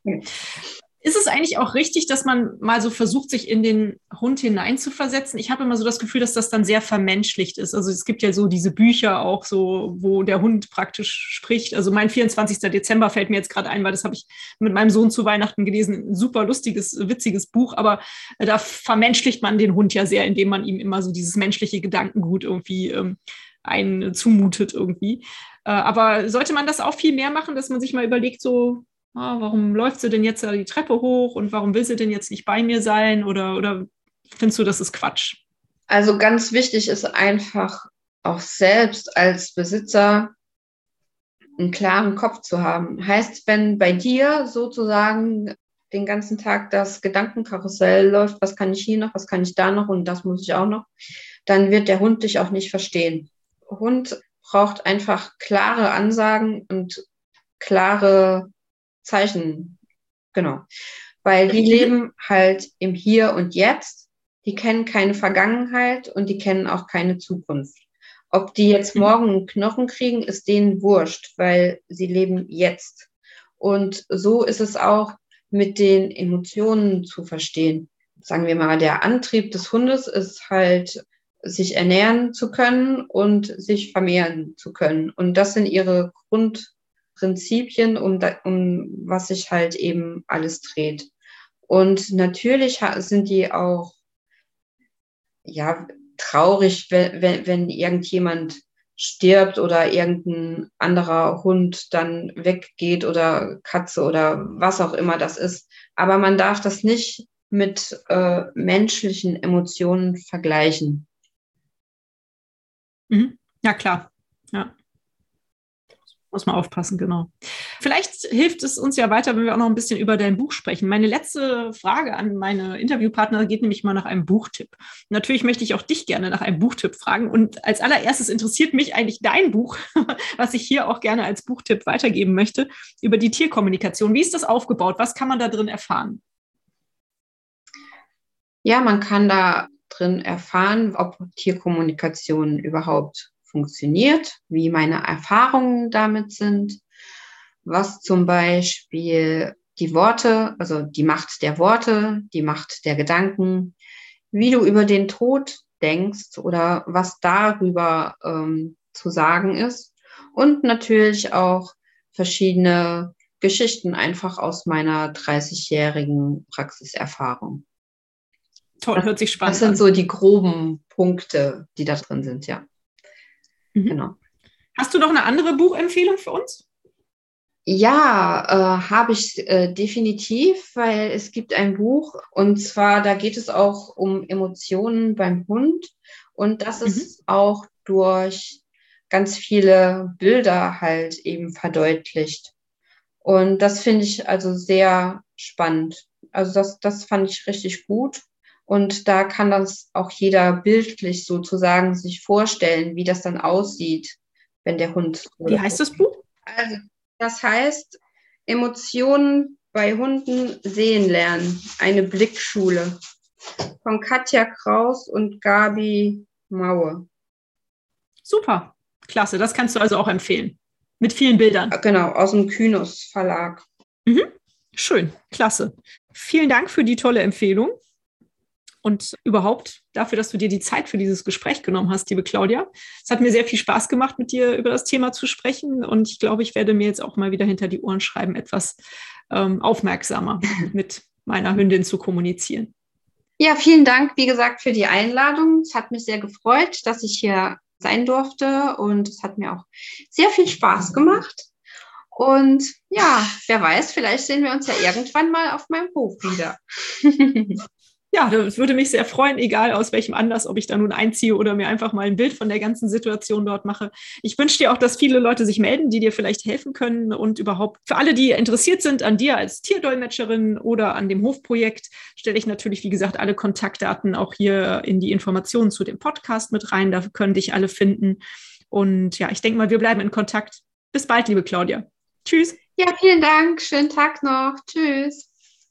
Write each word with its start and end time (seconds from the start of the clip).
Ist 1.06 1.16
es 1.16 1.28
eigentlich 1.28 1.60
auch 1.60 1.76
richtig, 1.76 2.08
dass 2.08 2.26
man 2.26 2.58
mal 2.60 2.82
so 2.82 2.90
versucht, 2.90 3.30
sich 3.30 3.48
in 3.48 3.62
den 3.62 4.00
Hund 4.20 4.40
hineinzuversetzen? 4.40 5.38
Ich 5.38 5.52
habe 5.52 5.64
immer 5.64 5.78
so 5.78 5.86
das 5.86 6.00
Gefühl, 6.00 6.20
dass 6.20 6.34
das 6.34 6.50
dann 6.50 6.66
sehr 6.66 6.82
vermenschlicht 6.82 7.60
ist. 7.60 7.76
Also 7.76 7.92
es 7.92 8.06
gibt 8.06 8.24
ja 8.24 8.34
so 8.34 8.48
diese 8.48 8.72
Bücher 8.72 9.22
auch 9.22 9.46
so, 9.46 9.98
wo 10.00 10.24
der 10.24 10.42
Hund 10.42 10.72
praktisch 10.72 11.28
spricht. 11.30 11.76
Also 11.76 11.92
mein 11.92 12.10
24. 12.10 12.58
Dezember 12.72 13.12
fällt 13.12 13.30
mir 13.30 13.36
jetzt 13.36 13.52
gerade 13.52 13.70
ein, 13.70 13.84
weil 13.84 13.92
das 13.92 14.04
habe 14.04 14.16
ich 14.16 14.26
mit 14.58 14.74
meinem 14.74 14.90
Sohn 14.90 15.12
zu 15.12 15.26
Weihnachten 15.26 15.64
gelesen. 15.64 16.10
Ein 16.10 16.16
super 16.16 16.44
lustiges, 16.44 16.98
witziges 17.00 17.46
Buch, 17.46 17.76
aber 17.78 18.00
da 18.40 18.58
vermenschlicht 18.58 19.44
man 19.44 19.60
den 19.60 19.76
Hund 19.76 19.94
ja 19.94 20.08
sehr, 20.08 20.26
indem 20.26 20.50
man 20.50 20.66
ihm 20.66 20.80
immer 20.80 21.04
so 21.04 21.12
dieses 21.12 21.36
menschliche 21.36 21.82
Gedankengut 21.82 22.44
irgendwie 22.44 22.90
ähm, 22.90 23.18
einen 23.62 24.02
irgendwie. 24.74 25.24
Äh, 25.66 25.70
aber 25.70 26.30
sollte 26.30 26.54
man 26.54 26.66
das 26.66 26.80
auch 26.80 26.96
viel 26.96 27.14
mehr 27.14 27.30
machen, 27.30 27.54
dass 27.54 27.70
man 27.70 27.80
sich 27.80 27.94
mal 27.94 28.06
überlegt, 28.06 28.42
so 28.42 28.86
ah, 29.16 29.38
warum 29.40 29.76
läuft 29.76 30.00
sie 30.00 30.10
denn 30.10 30.24
jetzt 30.24 30.44
die 30.44 30.66
Treppe 30.66 31.02
hoch 31.02 31.36
und 31.36 31.52
warum 31.52 31.74
will 31.74 31.86
sie 31.86 31.96
denn 31.96 32.12
jetzt 32.12 32.32
nicht 32.32 32.46
bei 32.46 32.62
mir 32.62 32.82
sein? 32.82 33.24
Oder, 33.24 33.56
oder 33.56 33.86
findest 34.36 34.60
du, 34.60 34.64
das 34.64 34.82
ist 34.82 34.94
Quatsch? 34.94 35.38
Also 35.88 36.18
ganz 36.18 36.52
wichtig 36.52 36.90
ist 36.90 37.06
einfach 37.06 37.86
auch 38.24 38.40
selbst 38.40 39.18
als 39.18 39.54
Besitzer 39.54 40.32
einen 41.58 41.72
klaren 41.72 42.16
Kopf 42.16 42.42
zu 42.42 42.62
haben. 42.62 43.06
Heißt, 43.06 43.48
wenn 43.48 43.78
bei 43.78 43.94
dir 43.94 44.48
sozusagen 44.48 45.56
den 45.94 46.06
ganzen 46.06 46.38
Tag 46.38 46.72
das 46.72 47.02
Gedankenkarussell 47.02 48.10
läuft, 48.10 48.38
was 48.42 48.56
kann 48.56 48.74
ich 48.74 48.82
hier 48.82 48.98
noch, 48.98 49.14
was 49.14 49.28
kann 49.28 49.44
ich 49.44 49.56
da 49.56 49.72
noch 49.72 49.88
und 49.88 50.06
das 50.06 50.26
muss 50.26 50.42
ich 50.42 50.54
auch 50.54 50.66
noch, 50.66 50.86
dann 51.46 51.72
wird 51.72 51.88
der 51.88 52.00
Hund 52.00 52.24
dich 52.24 52.40
auch 52.40 52.50
nicht 52.50 52.72
verstehen. 52.72 53.30
Hund 53.70 54.20
braucht 54.44 54.86
einfach 54.86 55.38
klare 55.38 55.92
Ansagen 55.92 56.66
und 56.70 57.06
klare 57.60 58.52
Zeichen, 59.06 59.78
genau. 60.34 60.62
Weil 61.24 61.48
die 61.48 61.66
leben 61.66 62.12
halt 62.20 62.70
im 62.80 62.94
Hier 62.94 63.34
und 63.34 63.56
Jetzt. 63.56 64.10
die 64.46 64.54
kennen 64.54 64.86
keine 64.86 65.16
Vergangenheit 65.16 66.08
und 66.08 66.30
die 66.30 66.38
kennen 66.38 66.68
auch 66.68 66.86
keine 66.86 67.18
Zukunft. 67.18 67.80
Ob 68.30 68.54
die 68.54 68.70
jetzt 68.70 68.96
mhm. 68.96 69.02
morgen 69.02 69.30
einen 69.30 69.48
Knochen 69.48 69.88
kriegen, 69.88 70.22
ist 70.22 70.48
denen 70.48 70.82
wurscht, 70.82 71.34
weil 71.38 71.80
sie 71.88 72.06
leben 72.06 72.46
jetzt. 72.48 73.10
Und 73.58 74.06
so 74.10 74.44
ist 74.44 74.62
es 74.62 74.76
auch 74.76 75.14
mit 75.50 75.80
den 75.80 76.12
Emotionen 76.12 77.06
zu 77.06 77.24
verstehen. 77.24 77.90
Sagen 78.22 78.46
wir 78.46 78.56
mal, 78.56 78.78
der 78.78 79.04
Antrieb 79.04 79.52
des 79.52 79.72
Hundes 79.72 80.08
ist 80.08 80.50
halt, 80.50 81.06
sich 81.42 81.76
ernähren 81.76 82.34
zu 82.34 82.52
können 82.52 83.06
und 83.08 83.46
sich 83.46 83.92
vermehren 83.92 84.56
zu 84.58 84.74
können. 84.74 85.12
Und 85.12 85.36
das 85.36 85.54
sind 85.54 85.68
ihre 85.68 86.12
Grundprinzipien, 87.16 87.98
um, 87.98 88.20
um 88.44 88.90
was 89.06 89.28
sich 89.28 89.52
halt 89.52 89.76
eben 89.76 90.24
alles 90.28 90.62
dreht. 90.62 91.10
Und 91.62 92.12
natürlich 92.12 92.80
sind 92.98 93.30
die 93.30 93.52
auch 93.52 93.94
ja, 95.44 95.88
traurig, 96.18 96.88
wenn, 96.92 97.22
wenn, 97.22 97.48
wenn 97.48 97.70
irgendjemand 97.70 98.62
stirbt 98.98 99.60
oder 99.60 99.92
irgendein 99.92 100.70
anderer 100.78 101.44
Hund 101.44 101.94
dann 101.94 102.32
weggeht 102.36 103.04
oder 103.04 103.60
Katze 103.64 104.04
oder 104.04 104.46
was 104.48 104.80
auch 104.80 104.94
immer 104.94 105.18
das 105.18 105.38
ist. 105.38 105.70
Aber 105.96 106.18
man 106.18 106.38
darf 106.38 106.62
das 106.62 106.84
nicht 106.84 107.28
mit 107.50 108.00
äh, 108.08 108.44
menschlichen 108.54 109.42
Emotionen 109.42 110.18
vergleichen. 110.18 111.08
Mhm. 113.10 113.38
Ja, 113.64 113.74
klar. 113.74 114.12
Ja. 114.52 114.76
Muss 116.36 116.46
man 116.46 116.58
aufpassen, 116.58 116.98
genau. 116.98 117.32
Vielleicht 117.80 118.26
hilft 118.30 118.62
es 118.64 118.78
uns 118.78 118.98
ja 118.98 119.10
weiter, 119.10 119.38
wenn 119.38 119.46
wir 119.46 119.54
auch 119.54 119.58
noch 119.58 119.68
ein 119.68 119.74
bisschen 119.74 119.98
über 119.98 120.18
dein 120.18 120.36
Buch 120.36 120.52
sprechen. 120.52 120.90
Meine 120.90 121.08
letzte 121.08 121.72
Frage 121.72 122.14
an 122.14 122.36
meine 122.36 122.78
Interviewpartner 122.78 123.46
geht 123.46 123.62
nämlich 123.62 123.86
mal 123.86 123.94
nach 123.94 124.04
einem 124.04 124.26
Buchtipp. 124.26 124.76
Natürlich 125.08 125.46
möchte 125.46 125.64
ich 125.64 125.76
auch 125.76 125.82
dich 125.82 126.06
gerne 126.06 126.30
nach 126.30 126.42
einem 126.42 126.60
Buchtipp 126.60 126.96
fragen. 126.96 127.32
Und 127.32 127.64
als 127.64 127.80
allererstes 127.80 128.28
interessiert 128.28 128.74
mich 128.74 128.96
eigentlich 128.96 129.20
dein 129.22 129.52
Buch, 129.52 129.78
was 130.36 130.54
ich 130.54 130.68
hier 130.68 130.90
auch 130.90 131.00
gerne 131.00 131.24
als 131.24 131.42
Buchtipp 131.42 131.86
weitergeben 131.86 132.34
möchte, 132.34 132.68
über 133.02 133.18
die 133.18 133.32
Tierkommunikation. 133.32 134.14
Wie 134.14 134.20
ist 134.20 134.34
das 134.34 134.44
aufgebaut? 134.44 134.96
Was 134.98 135.14
kann 135.14 135.30
man 135.30 135.40
da 135.40 135.48
drin 135.48 135.70
erfahren? 135.70 136.22
Ja, 138.64 138.82
man 138.82 139.00
kann 139.00 139.30
da 139.30 139.70
drin 139.88 140.20
erfahren, 140.20 140.98
ob 140.98 141.18
Tierkommunikation 141.38 142.60
überhaupt 142.60 143.32
funktioniert, 143.56 144.40
wie 144.50 144.70
meine 144.70 145.08
Erfahrungen 145.08 145.90
damit 145.90 146.34
sind, 146.34 146.82
was 147.64 148.02
zum 148.02 148.26
Beispiel 148.26 149.56
die 149.80 149.94
Worte, 149.94 150.56
also 150.60 150.82
die 150.82 151.04
Macht 151.04 151.42
der 151.42 151.58
Worte, 151.58 152.22
die 152.34 152.42
Macht 152.42 152.84
der 152.84 152.96
Gedanken, 152.96 153.76
wie 154.32 154.52
du 154.52 154.66
über 154.66 154.84
den 154.84 155.08
Tod 155.08 155.60
denkst 155.82 156.38
oder 156.38 156.84
was 156.86 157.22
darüber 157.22 158.16
ähm, 158.26 158.76
zu 158.92 159.10
sagen 159.10 159.56
ist 159.56 159.94
und 160.34 160.66
natürlich 160.66 161.32
auch 161.32 161.74
verschiedene 162.12 163.16
Geschichten 163.40 163.94
einfach 163.94 164.38
aus 164.38 164.66
meiner 164.66 165.14
30-jährigen 165.14 166.46
Praxiserfahrung. 166.54 167.66
Toll, 168.82 169.02
hört 169.04 169.20
sich 169.20 169.32
spannend 169.32 169.50
an. 169.50 169.54
Das 169.54 169.60
sind 169.60 169.70
an. 169.70 169.76
so 169.76 169.94
die 169.94 170.08
groben 170.08 170.84
Punkte, 170.90 171.70
die 171.78 171.86
da 171.86 171.96
drin 171.96 172.24
sind, 172.24 172.48
ja. 172.48 172.66
Mhm. 173.76 173.86
Genau. 173.86 174.16
Hast 174.78 174.94
du 174.94 175.00
noch 175.00 175.10
eine 175.10 175.24
andere 175.24 175.54
Buchempfehlung 175.54 176.18
für 176.18 176.32
uns? 176.32 176.68
Ja, 177.68 178.46
äh, 178.48 178.90
habe 178.90 179.14
ich 179.14 179.40
äh, 179.48 179.74
definitiv, 179.74 180.76
weil 180.76 181.12
es 181.12 181.32
gibt 181.32 181.54
ein 181.54 181.78
Buch 181.78 182.16
und 182.32 182.58
zwar, 182.58 183.02
da 183.02 183.16
geht 183.16 183.38
es 183.38 183.50
auch 183.50 183.96
um 183.98 184.24
Emotionen 184.28 185.16
beim 185.16 185.48
Hund 185.48 185.88
und 186.34 186.62
das 186.62 186.82
mhm. 186.82 186.88
ist 186.88 187.24
auch 187.26 187.66
durch 187.84 188.62
ganz 189.10 189.38
viele 189.38 190.14
Bilder 190.20 190.80
halt 190.82 191.18
eben 191.20 191.54
verdeutlicht. 191.54 192.54
Und 193.20 193.60
das 193.60 193.82
finde 193.82 194.04
ich 194.04 194.30
also 194.30 194.54
sehr 194.54 195.24
spannend. 195.36 196.06
Also 196.32 196.54
das, 196.54 196.80
das 196.80 197.06
fand 197.06 197.30
ich 197.32 197.48
richtig 197.48 197.88
gut. 197.88 198.22
Und 198.66 199.08
da 199.08 199.24
kann 199.24 199.52
das 199.52 199.90
auch 199.94 200.12
jeder 200.12 200.54
bildlich 200.54 201.26
sozusagen 201.26 201.96
sich 201.96 202.22
vorstellen, 202.24 202.96
wie 202.96 203.04
das 203.04 203.22
dann 203.22 203.40
aussieht, 203.40 204.18
wenn 204.64 204.78
der 204.78 204.96
Hund. 204.96 205.28
Wie 205.38 205.60
heißt 205.60 205.80
das 205.80 205.92
Buch? 205.92 206.18
Also, 206.44 206.78
das 207.20 207.44
heißt 207.44 208.00
Emotionen 208.48 209.60
bei 209.72 209.94
Hunden 209.94 210.60
sehen 210.64 211.10
lernen. 211.10 211.62
Eine 211.80 212.04
Blickschule 212.04 213.00
von 213.84 214.00
Katja 214.00 214.46
Kraus 214.46 215.08
und 215.08 215.42
Gabi 215.42 216.26
Maue. 216.50 217.08
Super, 218.24 218.76
klasse. 219.08 219.38
Das 219.38 219.54
kannst 219.54 219.76
du 219.76 219.80
also 219.80 219.98
auch 219.98 220.08
empfehlen. 220.08 220.58
Mit 221.00 221.14
vielen 221.14 221.38
Bildern. 221.38 221.70
Genau, 221.82 222.10
aus 222.12 222.32
dem 222.32 222.48
Kynus 222.48 223.04
Verlag. 223.12 223.64
Mhm. 224.06 224.24
Schön, 224.74 225.14
klasse. 225.30 225.76
Vielen 226.14 226.50
Dank 226.50 226.70
für 226.70 226.84
die 226.84 226.96
tolle 226.96 227.22
Empfehlung 227.22 227.70
und 228.86 229.16
überhaupt 229.24 229.82
dafür, 229.94 230.16
dass 230.16 230.30
du 230.30 230.38
dir 230.38 230.48
die 230.48 230.60
Zeit 230.60 230.90
für 230.90 231.00
dieses 231.00 231.24
Gespräch 231.24 231.64
genommen 231.64 231.90
hast, 231.90 232.08
liebe 232.12 232.22
Claudia. 232.22 232.68
Es 233.04 233.10
hat 233.10 233.20
mir 233.20 233.32
sehr 233.32 233.44
viel 233.44 233.58
Spaß 233.58 233.90
gemacht, 233.90 234.20
mit 234.20 234.32
dir 234.32 234.56
über 234.56 234.70
das 234.70 234.84
Thema 234.84 235.12
zu 235.12 235.26
sprechen 235.26 235.84
und 235.84 236.08
ich 236.08 236.20
glaube, 236.20 236.44
ich 236.44 236.54
werde 236.54 236.76
mir 236.76 236.86
jetzt 236.86 237.02
auch 237.02 237.18
mal 237.18 237.32
wieder 237.32 237.46
hinter 237.46 237.68
die 237.68 237.82
Ohren 237.82 238.00
schreiben, 238.00 238.36
etwas 238.36 238.78
ähm, 239.32 239.64
aufmerksamer 239.64 240.40
mit 240.74 241.02
meiner 241.26 241.56
Hündin 241.56 241.84
zu 241.84 241.98
kommunizieren. 241.98 242.76
Ja, 243.40 243.56
vielen 243.56 243.86
Dank, 243.86 244.12
wie 244.18 244.28
gesagt, 244.28 244.62
für 244.62 244.72
die 244.72 244.86
Einladung. 244.86 245.62
Es 245.62 245.74
hat 245.74 245.90
mich 245.90 246.06
sehr 246.06 246.20
gefreut, 246.20 246.82
dass 246.86 247.02
ich 247.02 247.18
hier 247.20 247.58
sein 247.80 248.06
durfte 248.06 248.76
und 248.78 249.10
es 249.10 249.24
hat 249.24 249.40
mir 249.40 249.54
auch 249.54 249.64
sehr 250.12 250.30
viel 250.30 250.48
Spaß 250.48 250.94
gemacht. 250.94 251.48
Und 252.12 252.64
ja, 252.90 253.28
wer 253.48 253.62
weiß, 253.62 253.94
vielleicht 253.94 254.26
sehen 254.26 254.44
wir 254.44 254.52
uns 254.52 254.68
ja 254.68 254.76
irgendwann 254.80 255.32
mal 255.32 255.56
auf 255.56 255.70
meinem 255.70 255.90
Hof 255.96 256.14
wieder. 256.22 256.58
ja, 258.16 258.30
das 258.30 258.58
würde 258.58 258.74
mich 258.74 258.92
sehr 258.92 259.04
freuen, 259.04 259.38
egal 259.38 259.74
aus 259.74 259.92
welchem 259.92 260.14
Anlass, 260.14 260.48
ob 260.48 260.58
ich 260.58 260.68
da 260.68 260.78
nun 260.78 260.94
einziehe 260.94 261.36
oder 261.36 261.54
mir 261.54 261.68
einfach 261.68 261.92
mal 261.92 262.06
ein 262.06 262.16
Bild 262.16 262.32
von 262.32 262.48
der 262.48 262.62
ganzen 262.62 262.88
Situation 262.88 263.46
dort 263.46 263.66
mache. 263.66 263.92
Ich 264.22 264.38
wünsche 264.38 264.58
dir 264.58 264.72
auch, 264.72 264.78
dass 264.78 264.96
viele 264.96 265.20
Leute 265.20 265.46
sich 265.46 265.60
melden, 265.60 265.90
die 265.90 266.00
dir 266.00 266.14
vielleicht 266.14 266.46
helfen 266.46 266.72
können 266.72 267.12
und 267.12 267.40
überhaupt 267.40 267.82
für 267.86 267.98
alle, 267.98 268.14
die 268.14 268.32
interessiert 268.32 268.82
sind 268.82 269.04
an 269.04 269.18
dir 269.18 269.36
als 269.36 269.62
Tierdolmetscherin 269.62 270.58
oder 270.58 270.96
an 270.96 271.10
dem 271.10 271.24
Hofprojekt, 271.24 271.90
stelle 272.16 272.38
ich 272.38 272.48
natürlich, 272.48 272.86
wie 272.86 272.90
gesagt, 272.90 273.20
alle 273.20 273.34
Kontaktdaten 273.36 274.16
auch 274.16 274.34
hier 274.34 274.84
in 274.86 275.02
die 275.02 275.12
Informationen 275.12 275.70
zu 275.70 275.84
dem 275.84 276.00
Podcast 276.00 276.54
mit 276.54 276.72
rein. 276.72 276.92
Da 276.92 277.02
können 277.12 277.34
dich 277.34 277.54
alle 277.54 277.68
finden. 277.68 278.20
Und 278.70 279.20
ja, 279.20 279.30
ich 279.30 279.42
denke 279.42 279.58
mal, 279.58 279.70
wir 279.70 279.80
bleiben 279.80 280.00
in 280.00 280.12
Kontakt. 280.12 280.62
Bis 280.94 281.06
bald, 281.06 281.28
liebe 281.28 281.44
Claudia. 281.44 281.86
Tschüss. 282.24 282.56
Ja, 282.78 282.88
vielen 282.98 283.20
Dank. 283.20 283.62
Schönen 283.62 283.90
Tag 283.90 284.24
noch. 284.24 284.56
Tschüss. 284.68 285.35